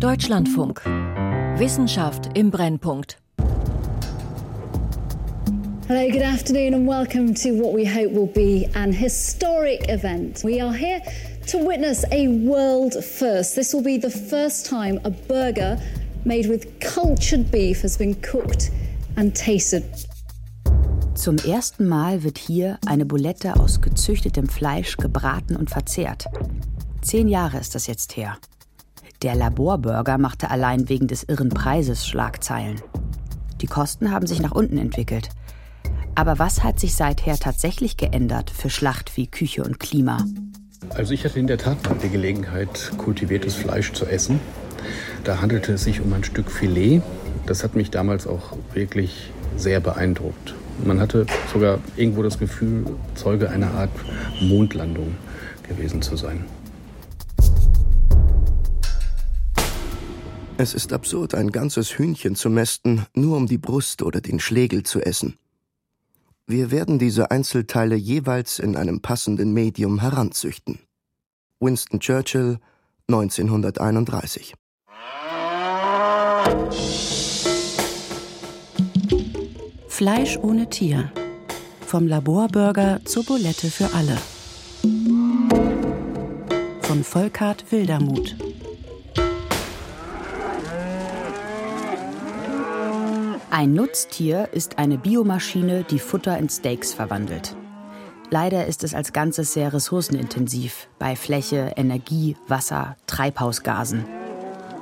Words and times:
Deutschlandfunk. 0.00 0.84
Wissenschaft 1.56 2.28
im 2.34 2.50
Brennpunkt. 2.50 3.16
Hello, 5.88 6.10
good 6.10 6.20
afternoon, 6.20 6.74
and 6.74 6.86
welcome 6.86 7.32
to 7.32 7.54
what 7.54 7.72
we 7.72 7.86
hope 7.86 8.12
will 8.12 8.26
be 8.26 8.68
an 8.74 8.92
historic 8.92 9.88
event. 9.88 10.44
We 10.44 10.60
are 10.60 10.74
here 10.74 11.00
to 11.46 11.58
witness 11.66 12.04
a 12.12 12.28
world 12.28 13.02
first. 13.02 13.54
This 13.54 13.72
will 13.72 13.82
be 13.82 13.96
the 13.96 14.10
first 14.10 14.66
time 14.66 15.00
a 15.04 15.10
burger 15.10 15.78
made 16.26 16.46
with 16.46 16.78
cultured 16.80 17.50
beef 17.50 17.80
has 17.80 17.96
been 17.96 18.14
cooked 18.20 18.70
and 19.16 19.34
tasted. 19.34 19.82
Zum 21.14 21.38
ersten 21.38 21.88
Mal 21.88 22.22
wird 22.22 22.36
hier 22.36 22.78
eine 22.84 23.06
Bulette 23.06 23.58
aus 23.58 23.80
gezüchtetem 23.80 24.50
Fleisch 24.50 24.98
gebraten 24.98 25.56
und 25.56 25.70
verzehrt. 25.70 26.26
Zehn 27.00 27.28
Jahre 27.28 27.56
ist 27.56 27.74
das 27.74 27.86
jetzt 27.86 28.18
her. 28.18 28.36
Der 29.26 29.34
Laborburger 29.34 30.18
machte 30.18 30.52
allein 30.52 30.88
wegen 30.88 31.08
des 31.08 31.24
irren 31.24 31.48
Preises 31.48 32.06
Schlagzeilen. 32.06 32.80
Die 33.60 33.66
Kosten 33.66 34.12
haben 34.12 34.28
sich 34.28 34.40
nach 34.40 34.52
unten 34.52 34.78
entwickelt. 34.78 35.30
Aber 36.14 36.38
was 36.38 36.62
hat 36.62 36.78
sich 36.78 36.94
seither 36.94 37.34
tatsächlich 37.36 37.96
geändert 37.96 38.50
für 38.50 38.70
Schlachtvieh, 38.70 39.26
Küche 39.26 39.64
und 39.64 39.80
Klima? 39.80 40.24
Also 40.90 41.12
ich 41.12 41.24
hatte 41.24 41.40
in 41.40 41.48
der 41.48 41.58
Tat 41.58 41.78
die 42.04 42.08
Gelegenheit, 42.08 42.92
kultiviertes 42.98 43.56
Fleisch 43.56 43.92
zu 43.94 44.06
essen. 44.06 44.38
Da 45.24 45.40
handelte 45.40 45.72
es 45.72 45.82
sich 45.82 46.00
um 46.00 46.12
ein 46.12 46.22
Stück 46.22 46.48
Filet. 46.48 47.02
Das 47.46 47.64
hat 47.64 47.74
mich 47.74 47.90
damals 47.90 48.28
auch 48.28 48.56
wirklich 48.74 49.32
sehr 49.56 49.80
beeindruckt. 49.80 50.54
Man 50.84 51.00
hatte 51.00 51.26
sogar 51.52 51.80
irgendwo 51.96 52.22
das 52.22 52.38
Gefühl, 52.38 52.84
Zeuge 53.16 53.50
einer 53.50 53.72
Art 53.72 53.90
Mondlandung 54.40 55.16
gewesen 55.68 56.00
zu 56.00 56.14
sein. 56.14 56.44
Es 60.58 60.72
ist 60.72 60.94
absurd, 60.94 61.34
ein 61.34 61.52
ganzes 61.52 61.98
Hühnchen 61.98 62.34
zu 62.34 62.48
mästen, 62.48 63.04
nur 63.14 63.36
um 63.36 63.46
die 63.46 63.58
Brust 63.58 64.02
oder 64.02 64.22
den 64.22 64.40
Schlegel 64.40 64.84
zu 64.84 65.02
essen. 65.02 65.36
Wir 66.46 66.70
werden 66.70 66.98
diese 66.98 67.30
Einzelteile 67.30 67.94
jeweils 67.94 68.58
in 68.58 68.74
einem 68.74 69.00
passenden 69.00 69.52
Medium 69.52 70.00
heranzüchten. 70.00 70.78
Winston 71.60 72.00
Churchill 72.00 72.58
1931 73.08 74.54
Fleisch 79.88 80.38
ohne 80.38 80.70
Tier. 80.70 81.12
Vom 81.80 82.06
Laborburger 82.06 83.00
zur 83.04 83.24
Bulette 83.24 83.70
für 83.70 83.92
alle. 83.92 84.16
Von 86.82 87.04
Volkart 87.04 87.70
Wildermuth. 87.70 88.45
Ein 93.50 93.74
Nutztier 93.74 94.48
ist 94.52 94.78
eine 94.78 94.98
Biomaschine, 94.98 95.84
die 95.84 96.00
Futter 96.00 96.36
in 96.36 96.48
Steaks 96.48 96.92
verwandelt. 96.92 97.54
Leider 98.28 98.66
ist 98.66 98.82
es 98.82 98.92
als 98.92 99.12
Ganzes 99.12 99.52
sehr 99.52 99.72
ressourcenintensiv 99.72 100.88
bei 100.98 101.14
Fläche, 101.14 101.72
Energie, 101.76 102.36
Wasser, 102.48 102.96
Treibhausgasen. 103.06 104.04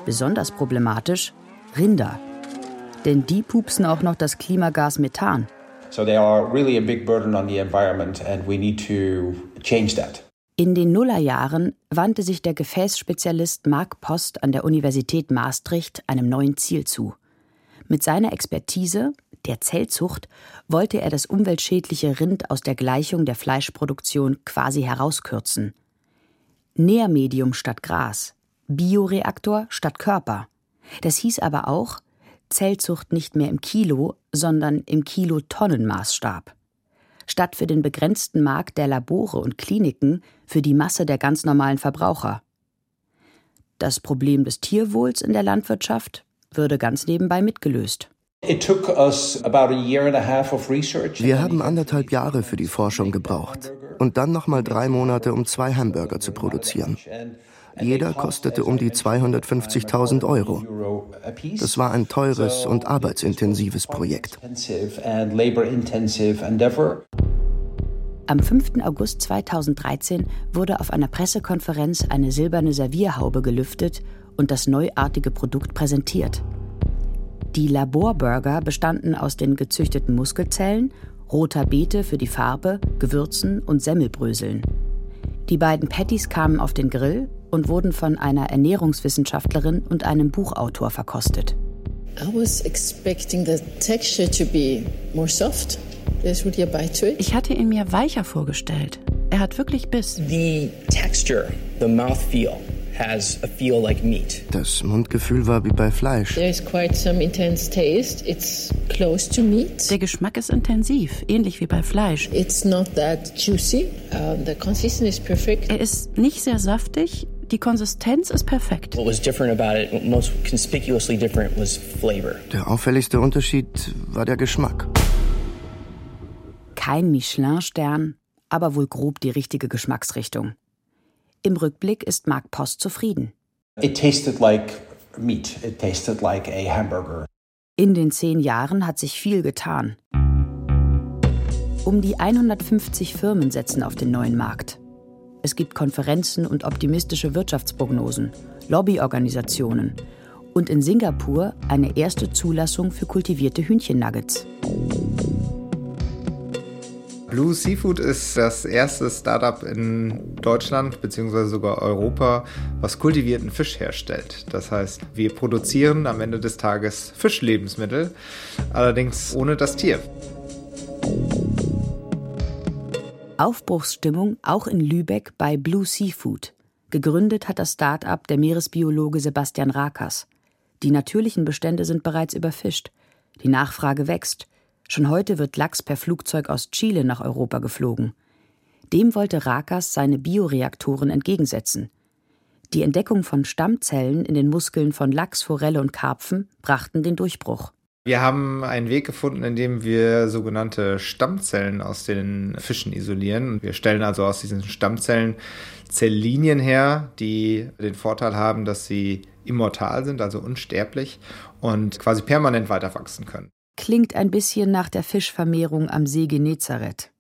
Besonders 0.07 0.51
problematisch 0.51 1.35
Rinder. 1.77 2.19
Denn 3.05 3.27
die 3.27 3.43
pupsen 3.43 3.85
auch 3.85 4.01
noch 4.01 4.15
das 4.15 4.39
Klimagas 4.39 4.99
Methan. 4.99 5.47
So 5.91 6.05
they 6.05 6.17
are 6.17 6.51
really 6.51 6.79
a 6.79 6.81
big 6.81 7.05
burden 7.05 7.35
on 7.35 7.47
the 7.47 7.59
environment 7.59 8.25
and 8.25 8.49
we 8.49 8.57
need 8.57 8.79
to 8.89 9.35
change 9.63 9.95
that. 9.97 10.25
In 10.57 10.75
den 10.75 10.91
Nullerjahren 10.91 11.77
wandte 11.91 12.23
sich 12.23 12.41
der 12.41 12.55
Gefäßspezialist 12.55 13.67
Mark 13.67 14.01
Post 14.01 14.43
an 14.43 14.53
der 14.53 14.65
Universität 14.65 15.31
Maastricht 15.31 16.03
einem 16.07 16.29
neuen 16.29 16.57
Ziel 16.57 16.85
zu. 16.85 17.15
Mit 17.89 18.03
seiner 18.03 18.33
Expertise, 18.33 19.13
der 19.47 19.61
Zellzucht, 19.61 20.29
wollte 20.69 21.01
er 21.01 21.11
das 21.11 21.27
umweltschädliche 21.27 22.19
Rind 22.19 22.51
aus 22.51 22.61
der 22.61 22.75
Gleichung 22.75 23.25
der 23.25 23.35
Fleischproduktion 23.35 24.39
quasi 24.45 24.83
herauskürzen. 24.83 25.75
Nährmedium 26.77 27.53
statt 27.53 27.83
Gras, 27.83 28.35
Bioreaktor 28.69 29.67
statt 29.69 29.99
Körper. 29.99 30.49
Das 31.03 31.19
hieß 31.19 31.39
aber 31.41 31.69
auch 31.69 32.01
Zellzucht 32.49 33.13
nicht 33.13 33.37
mehr 33.37 33.49
im 33.49 33.61
Kilo, 33.61 34.17
sondern 34.33 34.83
im 34.87 35.05
Kilotonnenmaßstab. 35.05 36.55
Statt 37.27 37.57
für 37.57 37.67
den 37.67 37.83
begrenzten 37.83 38.43
Markt 38.43 38.77
der 38.79 38.87
Labore 38.87 39.39
und 39.39 39.59
Kliniken 39.59 40.23
für 40.47 40.63
die 40.63 40.75
Masse 40.75 41.07
der 41.07 41.19
ganz 41.19 41.45
normalen 41.45 41.79
Verbraucher. 41.79 42.43
Das 43.79 43.99
Problem 43.99 44.45
des 44.45 44.61
Tierwohls 44.61 45.21
in 45.21 45.33
der 45.33 45.43
Landwirtschaft 45.43 46.24
würde 46.57 46.79
ganz 46.79 47.07
nebenbei 47.07 47.43
mitgelöst. 47.43 48.11
Wir 51.21 51.43
haben 51.43 51.63
anderthalb 51.63 52.13
Jahre 52.13 52.43
für 52.43 52.57
die 52.57 52.67
Forschung 52.67 53.11
gebraucht 53.11 53.73
und 53.99 54.17
dann 54.17 54.33
nochmal 54.33 54.63
drei 54.63 54.89
Monate, 54.89 55.33
um 55.33 55.47
zwei 55.47 55.73
Hamburger 55.73 56.21
zu 56.21 56.33
produzieren. 56.33 56.99
Jeder 57.81 58.13
kostete 58.13 58.65
um 58.65 58.77
die 58.77 58.91
250.000 58.91 60.25
Euro. 60.25 61.11
Das 61.59 61.79
war 61.79 61.91
ein 61.93 62.07
teures 62.09 62.67
und 62.67 62.87
arbeitsintensives 62.87 63.87
Projekt. 63.87 64.39
Am 68.27 68.39
5. 68.39 68.73
August 68.83 69.21
2013 69.23 70.27
wurde 70.53 70.81
auf 70.81 70.91
einer 70.93 71.09
Pressekonferenz 71.09 72.07
eine 72.09 72.33
silberne 72.33 72.73
Servierhaube 72.73 73.43
gelüftet 73.43 74.03
und 74.37 74.51
das 74.51 74.67
neuartige 74.67 75.31
Produkt 75.31 75.75
präsentiert. 75.75 76.43
Die 77.57 77.69
Laborburger 77.69 78.61
bestanden 78.61 79.15
aus 79.15 79.37
den 79.37 79.55
gezüchteten 79.55 80.15
Muskelzellen, 80.15 80.93
roter 81.31 81.67
Beete 81.67 82.03
für 82.03 82.19
die 82.19 82.27
Farbe, 82.27 82.81
Gewürzen 82.99 83.61
und 83.61 83.81
Semmelbröseln. 83.81 84.63
Die 85.49 85.59
beiden 85.59 85.89
Patties 85.89 86.29
kamen 86.29 86.59
auf 86.59 86.73
den 86.73 86.91
Grill 86.91 87.29
und 87.51 87.69
wurden 87.69 87.93
von 87.93 88.19
einer 88.19 88.51
Ernährungswissenschaftlerin 88.51 89.83
und 89.89 90.05
einem 90.05 90.31
Buchautor 90.31 90.91
verkostet. 90.91 91.55
Ich 97.19 97.35
hatte 97.35 97.53
ihn 97.53 97.69
mir 97.69 97.93
weicher 97.93 98.25
vorgestellt. 98.25 98.99
Er 99.31 99.41
hat 99.41 99.59
wirklich 99.59 99.89
Biss. 99.89 100.17
The 100.17 100.71
texture, 100.91 101.53
the 101.81 101.89
mouthfeel 101.89 102.57
has 102.99 103.43
a 103.43 103.47
feel 103.47 103.81
like 103.81 104.05
meat. 104.05 104.45
Das 104.51 104.83
Mundgefühl 104.83 105.47
war 105.47 105.65
wie 105.65 105.71
bei 105.71 105.91
Fleisch. 105.91 106.35
There's 106.35 106.65
quite 106.65 106.95
some 106.95 107.23
intense 107.23 107.71
taste. 107.71 108.27
It's 108.27 108.73
close 108.89 109.29
to 109.31 109.43
meat. 109.43 109.91
Der 109.91 109.99
Geschmack 109.99 110.37
ist 110.37 110.51
intensiv, 110.51 111.25
ähnlich 111.29 111.61
wie 111.61 111.67
bei 111.67 111.83
Fleisch. 111.83 112.29
It's 112.33 112.65
not 112.65 112.95
that 112.95 113.37
juicy. 113.37 113.87
Uh, 114.13 114.37
the 114.45 114.55
consistency 114.55 115.09
is 115.09 115.21
perfect. 115.21 115.71
Er 115.71 115.81
ist 115.81 116.17
nicht 116.17 116.43
sehr 116.43 116.59
saftig. 116.59 117.27
Die 117.51 117.59
Konsistenz 117.59 118.31
ist 118.31 118.45
perfekt. 118.45 118.97
What 118.97 119.07
was 119.07 119.21
different 119.21 119.61
about 119.61 119.79
it, 119.79 120.05
most 120.05 120.33
conspicuously 120.49 121.17
different, 121.17 121.57
was 121.59 121.77
flavor. 121.77 122.37
Der 122.53 122.69
auffälligste 122.69 123.21
Unterschied 123.21 123.95
war 124.07 124.25
der 124.25 124.37
Geschmack. 124.37 124.87
Kein 126.75 127.11
Michelin-Stern, 127.11 128.17
aber 128.49 128.75
wohl 128.75 128.87
grob 128.87 129.21
die 129.21 129.31
richtige 129.31 129.69
Geschmacksrichtung. 129.69 130.55
Im 131.47 131.59
Rückblick 131.59 132.05
ist 132.05 132.27
Mark 132.27 132.51
Post 132.51 132.81
zufrieden. 132.81 133.35
It 133.83 134.01
tasted 134.01 134.41
like 134.41 134.81
meat. 135.19 135.63
It 135.63 135.79
tasted 135.79 136.23
like 136.23 136.49
a 136.49 136.75
hamburger. 136.75 137.27
In 137.77 137.93
den 137.93 138.11
zehn 138.11 138.41
Jahren 138.41 138.87
hat 138.87 138.99
sich 138.99 139.21
viel 139.21 139.43
getan. 139.43 139.97
Um 141.85 142.01
die 142.01 142.19
150 142.19 143.13
Firmen 143.13 143.51
setzen 143.51 143.83
auf 143.83 143.95
den 143.95 144.11
neuen 144.11 144.39
Markt. 144.39 144.81
Es 145.43 145.55
gibt 145.55 145.75
Konferenzen 145.75 146.47
und 146.47 146.65
optimistische 146.65 147.35
Wirtschaftsprognosen, 147.35 148.33
Lobbyorganisationen 148.71 149.93
und 150.55 150.71
in 150.71 150.81
Singapur 150.81 151.53
eine 151.69 151.95
erste 151.95 152.31
Zulassung 152.33 152.91
für 152.91 153.05
kultivierte 153.05 153.69
Hühnchennuggets. 153.69 154.47
Blue 157.35 157.53
Seafood 157.53 157.99
ist 157.99 158.37
das 158.37 158.65
erste 158.65 159.11
Startup 159.11 159.61
in 159.65 160.37
Deutschland 160.37 161.01
bzw. 161.03 161.47
sogar 161.47 161.83
Europa, 161.83 162.45
was 162.81 163.01
kultivierten 163.01 163.51
Fisch 163.51 163.81
herstellt. 163.81 164.47
Das 164.55 164.71
heißt, 164.71 165.01
wir 165.15 165.35
produzieren 165.35 166.07
am 166.07 166.21
Ende 166.21 166.39
des 166.39 166.59
Tages 166.59 167.13
Fischlebensmittel, 167.17 168.15
allerdings 168.73 169.35
ohne 169.35 169.57
das 169.57 169.75
Tier. 169.75 169.99
Aufbruchsstimmung 173.37 174.37
auch 174.43 174.69
in 174.69 174.79
Lübeck 174.79 175.33
bei 175.37 175.57
Blue 175.57 175.85
Seafood. 175.85 176.55
Gegründet 176.91 177.49
hat 177.49 177.59
das 177.59 177.73
Start-up 177.73 178.29
der 178.29 178.39
Meeresbiologe 178.39 179.19
Sebastian 179.19 179.71
Rakas. 179.71 180.29
Die 180.85 180.93
natürlichen 180.93 181.45
Bestände 181.45 181.85
sind 181.85 182.05
bereits 182.05 182.35
überfischt. 182.35 182.93
Die 183.43 183.49
Nachfrage 183.49 184.07
wächst. 184.07 184.47
Schon 184.89 185.09
heute 185.09 185.39
wird 185.39 185.57
Lachs 185.57 185.83
per 185.83 185.97
Flugzeug 185.97 186.49
aus 186.49 186.71
Chile 186.71 187.05
nach 187.05 187.21
Europa 187.21 187.59
geflogen. 187.59 188.15
Dem 188.93 189.15
wollte 189.15 189.47
Rakas 189.47 189.95
seine 189.95 190.19
Bioreaktoren 190.19 191.11
entgegensetzen. 191.11 191.91
Die 192.73 192.83
Entdeckung 192.83 193.23
von 193.23 193.45
Stammzellen 193.45 194.25
in 194.25 194.35
den 194.35 194.49
Muskeln 194.49 194.93
von 194.93 195.11
Lachs, 195.11 195.43
Forelle 195.43 195.81
und 195.81 195.93
Karpfen 195.93 196.49
brachten 196.61 197.03
den 197.03 197.17
Durchbruch. 197.17 197.73
Wir 198.07 198.21
haben 198.21 198.63
einen 198.63 198.91
Weg 198.91 199.07
gefunden, 199.07 199.43
in 199.45 199.57
dem 199.57 199.83
wir 199.83 200.29
sogenannte 200.29 200.99
Stammzellen 200.99 201.81
aus 201.81 202.05
den 202.05 202.55
Fischen 202.59 202.93
isolieren. 202.93 203.63
Wir 203.63 203.73
stellen 203.73 204.03
also 204.03 204.27
aus 204.27 204.43
diesen 204.43 204.63
Stammzellen 204.63 205.37
Zelllinien 205.89 206.59
her, 206.59 207.13
die 207.19 207.71
den 207.81 207.95
Vorteil 207.95 208.37
haben, 208.37 208.67
dass 208.67 208.87
sie 208.87 209.23
immortal 209.47 210.05
sind, 210.05 210.21
also 210.21 210.39
unsterblich 210.41 211.19
und 211.61 211.99
quasi 211.99 212.21
permanent 212.21 212.69
weiter 212.69 212.95
wachsen 212.95 213.25
können. 213.25 213.54
Klingt 213.77 214.15
ein 214.15 214.31
bisschen 214.31 214.71
nach 214.71 214.89
der 214.89 215.03
Fischvermehrung 215.03 215.91
am 215.91 216.07
See 216.07 216.27
Genezareth. 216.27 217.11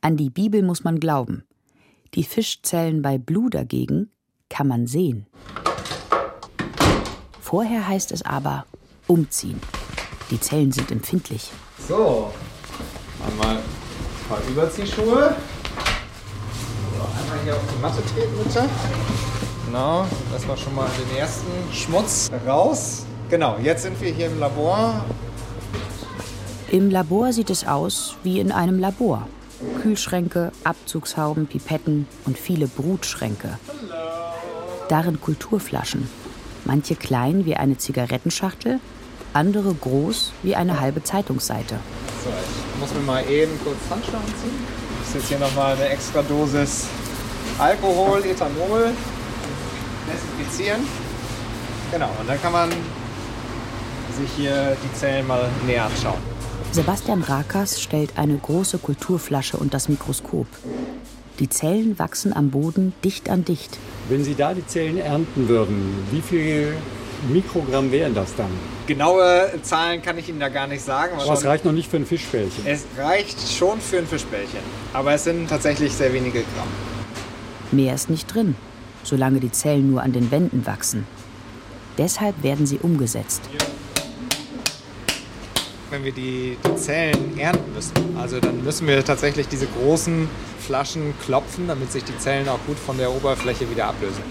An 0.00 0.16
die 0.16 0.30
Bibel 0.30 0.62
muss 0.62 0.84
man 0.84 1.00
glauben. 1.00 1.44
Die 2.14 2.24
Fischzellen 2.24 3.02
bei 3.02 3.18
Blue 3.18 3.50
dagegen 3.50 4.10
kann 4.48 4.68
man 4.68 4.86
sehen. 4.86 5.26
Vorher 7.40 7.86
heißt 7.88 8.12
es 8.12 8.22
aber 8.22 8.66
umziehen. 9.08 9.60
Die 10.30 10.40
Zellen 10.40 10.70
sind 10.70 10.92
empfindlich. 10.92 11.50
So, 11.88 12.32
einmal 13.28 13.56
ein 13.56 13.62
paar 14.28 14.38
Überziehschuhe. 14.48 15.34
So, 16.94 17.02
einmal 17.20 17.44
hier 17.44 17.56
auf 17.56 17.62
die 17.74 17.82
Matte 17.82 18.02
treten, 18.14 18.44
bitte. 18.44 18.68
Genau, 19.66 20.06
das 20.32 20.46
war 20.46 20.56
schon 20.56 20.74
mal 20.74 20.88
den 20.88 21.16
ersten 21.18 21.50
Schmutz 21.72 22.30
raus. 22.46 23.04
Genau, 23.28 23.58
jetzt 23.58 23.82
sind 23.82 24.00
wir 24.00 24.12
hier 24.12 24.26
im 24.26 24.38
Labor. 24.38 25.04
Im 26.70 26.88
Labor 26.88 27.32
sieht 27.32 27.50
es 27.50 27.66
aus 27.66 28.14
wie 28.22 28.38
in 28.38 28.52
einem 28.52 28.78
Labor. 28.78 29.26
Kühlschränke, 29.82 30.52
Abzugshauben, 30.62 31.48
Pipetten 31.48 32.06
und 32.26 32.38
viele 32.38 32.68
Brutschränke. 32.68 33.58
Darin 34.88 35.20
Kulturflaschen. 35.20 36.08
Manche 36.64 36.94
klein 36.94 37.44
wie 37.44 37.56
eine 37.56 37.76
Zigarettenschachtel, 37.76 38.78
andere 39.32 39.74
groß 39.74 40.30
wie 40.44 40.54
eine 40.54 40.78
halbe 40.78 41.02
Zeitungsseite. 41.02 41.74
So, 42.22 42.30
ich 42.30 42.80
muss 42.80 42.94
mir 42.94 43.00
mal 43.00 43.28
eben 43.28 43.52
kurz 43.64 43.78
Handschuhe 43.90 44.18
anziehen. 44.18 44.64
Das 45.00 45.08
ist 45.08 45.14
jetzt 45.14 45.28
hier 45.28 45.40
nochmal 45.40 45.74
eine 45.74 45.88
extra 45.88 46.22
Dosis 46.22 46.86
Alkohol, 47.58 48.24
Ethanol 48.24 48.92
desinfizieren. 50.06 50.82
Genau, 51.90 52.10
und 52.20 52.28
dann 52.28 52.40
kann 52.40 52.52
man 52.52 52.70
sich 52.70 54.30
hier 54.36 54.76
die 54.84 54.98
Zellen 54.98 55.26
mal 55.26 55.48
näher 55.66 55.86
anschauen. 55.86 56.29
Sebastian 56.72 57.22
Rakas 57.22 57.82
stellt 57.82 58.16
eine 58.16 58.36
große 58.36 58.78
Kulturflasche 58.78 59.56
und 59.56 59.74
das 59.74 59.88
Mikroskop. 59.88 60.46
Die 61.40 61.48
Zellen 61.48 61.98
wachsen 61.98 62.32
am 62.32 62.50
Boden 62.50 62.92
dicht 63.02 63.28
an 63.28 63.44
dicht. 63.44 63.76
Wenn 64.08 64.22
Sie 64.22 64.36
da 64.36 64.54
die 64.54 64.64
Zellen 64.64 64.98
ernten 64.98 65.48
würden, 65.48 66.06
wie 66.12 66.20
viel 66.20 66.76
Mikrogramm 67.28 67.90
wären 67.90 68.14
das 68.14 68.36
dann? 68.36 68.50
Genaue 68.86 69.50
Zahlen 69.62 70.00
kann 70.00 70.16
ich 70.16 70.28
Ihnen 70.28 70.38
da 70.38 70.48
gar 70.48 70.68
nicht 70.68 70.84
sagen. 70.84 71.18
Aber 71.18 71.32
es 71.32 71.44
reicht 71.44 71.64
noch 71.64 71.72
nicht 71.72 71.90
für 71.90 71.96
ein 71.96 72.06
Fischbällchen. 72.06 72.64
Es 72.64 72.86
reicht 72.96 73.36
schon 73.52 73.80
für 73.80 73.98
ein 73.98 74.06
Fischbällchen, 74.06 74.60
aber 74.92 75.14
es 75.14 75.24
sind 75.24 75.48
tatsächlich 75.48 75.92
sehr 75.92 76.12
wenige 76.12 76.38
Gramm. 76.38 76.68
Mehr 77.72 77.96
ist 77.96 78.10
nicht 78.10 78.32
drin, 78.32 78.54
solange 79.02 79.40
die 79.40 79.50
Zellen 79.50 79.90
nur 79.90 80.02
an 80.02 80.12
den 80.12 80.30
Wänden 80.30 80.66
wachsen. 80.66 81.04
Deshalb 81.98 82.44
werden 82.44 82.66
sie 82.66 82.78
umgesetzt. 82.78 83.42
Wenn 85.90 86.04
wir 86.04 86.12
die, 86.12 86.56
die 86.64 86.76
Zellen 86.76 87.36
ernten 87.36 87.74
müssen, 87.74 87.94
also 88.16 88.38
dann 88.38 88.62
müssen 88.62 88.86
wir 88.86 89.04
tatsächlich 89.04 89.48
diese 89.48 89.66
großen 89.66 90.28
Flaschen 90.60 91.14
klopfen, 91.24 91.66
damit 91.66 91.90
sich 91.90 92.04
die 92.04 92.16
Zellen 92.16 92.48
auch 92.48 92.60
gut 92.64 92.78
von 92.78 92.96
der 92.96 93.10
Oberfläche 93.10 93.68
wieder 93.68 93.88
ablösen. 93.88 94.22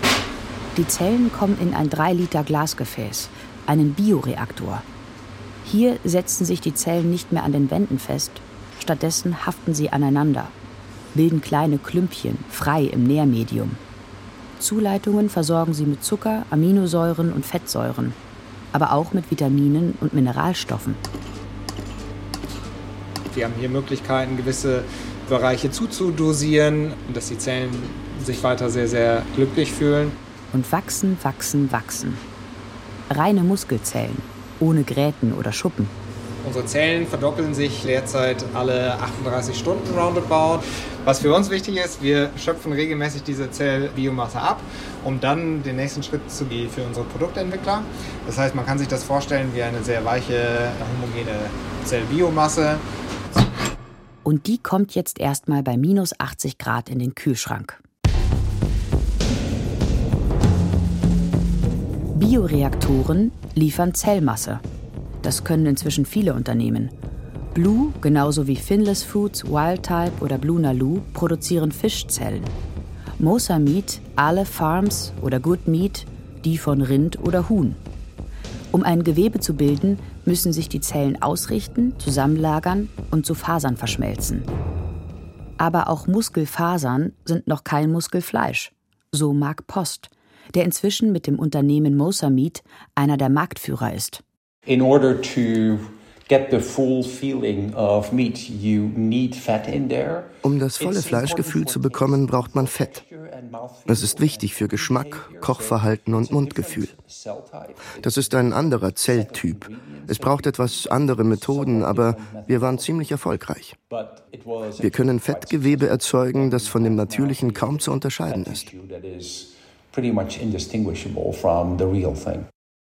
Die 0.77 0.87
Zellen 0.87 1.29
kommen 1.33 1.57
in 1.59 1.73
ein 1.73 1.89
3 1.89 2.13
Liter 2.13 2.45
Glasgefäß, 2.45 3.27
einen 3.67 3.93
Bioreaktor. 3.93 4.81
Hier 5.65 5.97
setzen 6.05 6.45
sich 6.45 6.61
die 6.61 6.73
Zellen 6.73 7.11
nicht 7.11 7.33
mehr 7.33 7.43
an 7.43 7.51
den 7.51 7.69
Wänden 7.69 7.99
fest, 7.99 8.31
stattdessen 8.79 9.45
haften 9.45 9.73
sie 9.73 9.89
aneinander, 9.89 10.47
bilden 11.13 11.41
kleine 11.41 11.77
Klümpchen 11.77 12.37
frei 12.49 12.83
im 12.85 13.03
Nährmedium. 13.03 13.71
Zuleitungen 14.59 15.29
versorgen 15.29 15.73
sie 15.73 15.85
mit 15.85 16.05
Zucker, 16.05 16.45
Aminosäuren 16.51 17.33
und 17.33 17.45
Fettsäuren, 17.45 18.13
aber 18.71 18.93
auch 18.93 19.11
mit 19.11 19.29
Vitaminen 19.29 19.97
und 19.99 20.13
Mineralstoffen. 20.13 20.95
Wir 23.39 23.45
haben 23.45 23.53
hier 23.57 23.69
Möglichkeiten, 23.69 24.35
gewisse 24.35 24.83
Bereiche 25.29 25.71
zuzudosieren, 25.71 26.91
dass 27.13 27.29
die 27.29 27.37
Zellen 27.37 27.69
sich 28.21 28.43
weiter 28.43 28.69
sehr, 28.69 28.89
sehr 28.89 29.21
glücklich 29.37 29.71
fühlen. 29.71 30.11
Und 30.51 30.69
wachsen, 30.73 31.17
wachsen, 31.23 31.71
wachsen. 31.71 32.17
Reine 33.09 33.43
Muskelzellen, 33.43 34.17
ohne 34.59 34.83
Gräten 34.83 35.31
oder 35.31 35.53
Schuppen. 35.53 35.87
Unsere 36.45 36.65
Zellen 36.65 37.07
verdoppeln 37.07 37.53
sich 37.53 37.83
derzeit 37.83 38.43
alle 38.53 38.95
38 38.95 39.57
Stunden 39.57 39.97
roundabout. 39.97 40.59
Was 41.05 41.19
für 41.19 41.33
uns 41.33 41.49
wichtig 41.49 41.77
ist, 41.77 42.01
wir 42.03 42.31
schöpfen 42.35 42.73
regelmäßig 42.73 43.23
diese 43.23 43.49
Zellbiomasse 43.49 44.41
ab, 44.41 44.59
um 45.05 45.21
dann 45.21 45.63
den 45.63 45.77
nächsten 45.77 46.03
Schritt 46.03 46.29
zu 46.29 46.43
gehen 46.43 46.69
für 46.69 46.83
unsere 46.83 47.05
Produktentwickler. 47.05 47.83
Das 48.25 48.37
heißt, 48.37 48.53
man 48.53 48.65
kann 48.65 48.77
sich 48.77 48.89
das 48.89 49.05
vorstellen 49.05 49.51
wie 49.53 49.63
eine 49.63 49.81
sehr 49.81 50.03
weiche, 50.03 50.71
homogene 50.93 51.39
Zellbiomasse. 51.85 52.77
Und 54.23 54.47
die 54.47 54.57
kommt 54.57 54.95
jetzt 54.95 55.19
erstmal 55.19 55.63
bei 55.63 55.77
minus 55.77 56.19
80 56.19 56.57
Grad 56.57 56.89
in 56.89 56.99
den 56.99 57.15
Kühlschrank. 57.15 57.81
Bioreaktoren 62.15 63.31
liefern 63.55 63.93
Zellmasse. 63.93 64.59
Das 65.21 65.43
können 65.43 65.65
inzwischen 65.65 66.05
viele 66.05 66.33
Unternehmen. 66.33 66.89
Blue, 67.53 67.91
genauso 68.01 68.45
wie 68.45 68.55
Finless 68.55 69.03
Foods, 69.03 69.45
Wildtype 69.45 70.21
oder 70.21 70.37
Blue 70.37 70.59
Nalu, 70.59 71.01
produzieren 71.13 71.71
Fischzellen. 71.71 72.43
Mosa 73.17 73.57
Meat, 73.57 73.99
Ale 74.15 74.45
Farms 74.45 75.11
oder 75.21 75.39
Good 75.39 75.67
Meat, 75.67 76.05
die 76.45 76.57
von 76.57 76.81
Rind 76.81 77.19
oder 77.19 77.49
Huhn. 77.49 77.75
Um 78.71 78.83
ein 78.83 79.03
Gewebe 79.03 79.39
zu 79.39 79.55
bilden, 79.55 79.97
müssen 80.29 80.53
sich 80.53 80.69
die 80.69 80.79
Zellen 80.79 81.19
ausrichten, 81.23 81.95
zusammenlagern 81.97 82.87
und 83.09 83.25
zu 83.25 83.33
Fasern 83.33 83.77
verschmelzen. 83.77 84.43
Aber 85.57 85.89
auch 85.89 86.05
Muskelfasern 86.05 87.13
sind 87.25 87.47
noch 87.47 87.63
kein 87.63 87.91
Muskelfleisch, 87.91 88.71
so 89.11 89.33
Mark 89.33 89.65
Post, 89.65 90.11
der 90.53 90.65
inzwischen 90.65 91.11
mit 91.11 91.25
dem 91.25 91.39
Unternehmen 91.39 91.97
Mosa 91.97 92.29
Meat 92.29 92.61
einer 92.93 93.17
der 93.17 93.29
Marktführer 93.29 93.91
ist. 93.91 94.23
In 94.67 94.83
order 94.83 95.19
to 95.19 95.79
um 100.43 100.59
das 100.59 100.77
volle 100.77 101.01
Fleischgefühl 101.01 101.65
zu 101.65 101.81
bekommen, 101.81 102.27
braucht 102.27 102.53
man 102.53 102.67
Fett. 102.67 103.03
Das 103.87 104.03
ist 104.03 104.19
wichtig 104.19 104.53
für 104.53 104.67
Geschmack, 104.67 105.29
Kochverhalten 105.41 106.13
und 106.13 106.31
Mundgefühl. 106.31 106.87
Das 108.03 108.17
ist 108.17 108.35
ein 108.35 108.53
anderer 108.53 108.93
Zelltyp. 108.93 109.69
Es 110.07 110.19
braucht 110.19 110.45
etwas 110.45 110.85
andere 110.85 111.23
Methoden, 111.23 111.83
aber 111.83 112.15
wir 112.45 112.61
waren 112.61 112.77
ziemlich 112.77 113.11
erfolgreich. 113.11 113.75
Wir 114.79 114.91
können 114.91 115.19
Fettgewebe 115.19 115.87
erzeugen, 115.87 116.51
das 116.51 116.67
von 116.67 116.83
dem 116.83 116.95
natürlichen 116.95 117.53
kaum 117.53 117.79
zu 117.79 117.91
unterscheiden 117.91 118.45
ist. 118.45 118.67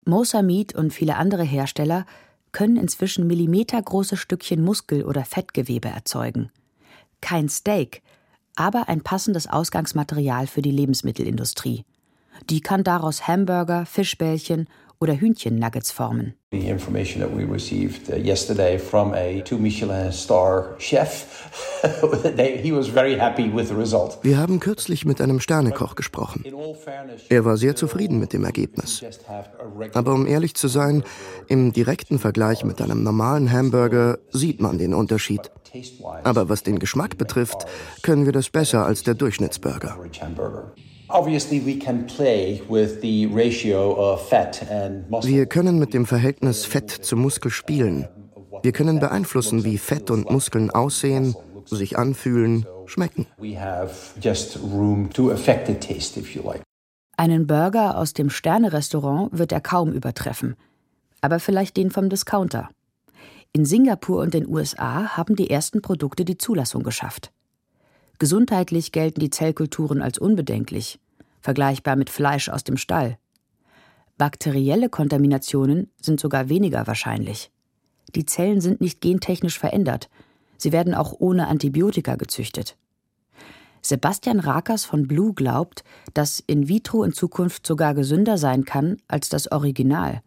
Mosa 0.04 0.42
Meat 0.42 0.74
und 0.74 0.92
viele 0.92 1.16
andere 1.16 1.44
Hersteller 1.44 2.06
können 2.52 2.76
inzwischen 2.76 3.26
millimetergroße 3.26 4.16
Stückchen 4.16 4.62
Muskel- 4.62 5.04
oder 5.04 5.24
Fettgewebe 5.24 5.88
erzeugen. 5.88 6.50
Kein 7.20 7.48
Steak, 7.48 8.02
aber 8.56 8.88
ein 8.88 9.02
passendes 9.02 9.46
Ausgangsmaterial 9.46 10.46
für 10.46 10.62
die 10.62 10.70
Lebensmittelindustrie. 10.70 11.84
Die 12.48 12.60
kann 12.60 12.84
daraus 12.84 13.28
Hamburger, 13.28 13.86
Fischbällchen 13.86 14.68
oder 15.00 15.18
Hühnchennuggets 15.18 15.90
formen. 15.90 16.34
The 16.52 16.68
information 16.68 17.22
that 17.22 17.34
we 17.34 17.44
received 17.44 18.10
uh, 18.10 18.16
yesterday 18.16 18.78
from 18.78 19.14
a 19.14 19.40
two 19.42 19.56
Michelin 19.56 20.12
star 20.12 20.74
chef, 20.78 21.48
he 22.62 22.70
was 22.70 22.88
very 22.88 23.18
happy 23.18 23.50
with 23.50 23.68
the 23.68 23.74
result. 23.74 24.18
Wir 24.22 24.36
haben 24.36 24.60
kürzlich 24.60 25.06
mit 25.06 25.20
einem 25.20 25.40
Sternekoch 25.40 25.94
gesprochen. 25.94 26.44
Er 27.28 27.44
war 27.44 27.56
sehr 27.56 27.76
zufrieden 27.76 28.18
mit 28.18 28.32
dem 28.34 28.44
Ergebnis. 28.44 29.02
Aber 29.94 30.12
um 30.12 30.26
ehrlich 30.26 30.54
zu 30.54 30.68
sein, 30.68 31.02
im 31.48 31.72
direkten 31.72 32.18
Vergleich 32.18 32.64
mit 32.64 32.82
einem 32.82 33.02
normalen 33.02 33.50
Hamburger 33.50 34.18
sieht 34.32 34.60
man 34.60 34.76
den 34.76 34.92
Unterschied. 34.92 35.50
Aber 36.24 36.48
was 36.48 36.62
den 36.62 36.78
Geschmack 36.78 37.16
betrifft, 37.16 37.64
können 38.02 38.26
wir 38.26 38.32
das 38.32 38.50
besser 38.50 38.84
als 38.84 39.02
der 39.02 39.14
Durchschnittsburger. 39.14 39.96
Wir 45.22 45.46
können 45.46 45.78
mit 45.78 45.94
dem 45.94 46.06
Verhältnis 46.06 46.64
Fett 46.64 46.90
zu 46.90 47.16
Muskel 47.16 47.50
spielen. 47.50 48.08
Wir 48.62 48.72
können 48.72 49.00
beeinflussen, 49.00 49.64
wie 49.64 49.78
Fett 49.78 50.10
und 50.10 50.30
Muskeln 50.30 50.70
aussehen, 50.70 51.34
sich 51.66 51.98
anfühlen, 51.98 52.66
schmecken. 52.86 53.26
Einen 57.16 57.46
Burger 57.46 57.98
aus 57.98 58.12
dem 58.12 58.30
Sterne-Restaurant 58.30 59.30
wird 59.32 59.52
er 59.52 59.60
kaum 59.60 59.92
übertreffen, 59.92 60.56
aber 61.20 61.38
vielleicht 61.38 61.76
den 61.76 61.90
vom 61.90 62.08
Discounter. 62.08 62.70
In 63.52 63.64
Singapur 63.64 64.22
und 64.22 64.32
den 64.32 64.46
USA 64.46 65.16
haben 65.16 65.34
die 65.36 65.50
ersten 65.50 65.82
Produkte 65.82 66.24
die 66.24 66.38
Zulassung 66.38 66.82
geschafft. 66.82 67.32
Gesundheitlich 68.20 68.92
gelten 68.92 69.18
die 69.18 69.30
Zellkulturen 69.30 70.02
als 70.02 70.18
unbedenklich, 70.18 71.00
vergleichbar 71.40 71.96
mit 71.96 72.10
Fleisch 72.10 72.50
aus 72.50 72.62
dem 72.62 72.76
Stall. 72.76 73.16
Bakterielle 74.18 74.90
Kontaminationen 74.90 75.90
sind 76.02 76.20
sogar 76.20 76.50
weniger 76.50 76.86
wahrscheinlich. 76.86 77.50
Die 78.14 78.26
Zellen 78.26 78.60
sind 78.60 78.82
nicht 78.82 79.00
gentechnisch 79.00 79.58
verändert, 79.58 80.10
sie 80.58 80.70
werden 80.70 80.94
auch 80.94 81.14
ohne 81.18 81.48
Antibiotika 81.48 82.16
gezüchtet. 82.16 82.76
Sebastian 83.80 84.40
Rakers 84.40 84.84
von 84.84 85.08
Blue 85.08 85.32
glaubt, 85.32 85.82
dass 86.12 86.44
in 86.46 86.68
vitro 86.68 87.04
in 87.04 87.14
Zukunft 87.14 87.66
sogar 87.66 87.94
gesünder 87.94 88.36
sein 88.36 88.66
kann 88.66 88.98
als 89.08 89.30
das 89.30 89.50
Original. 89.50 90.20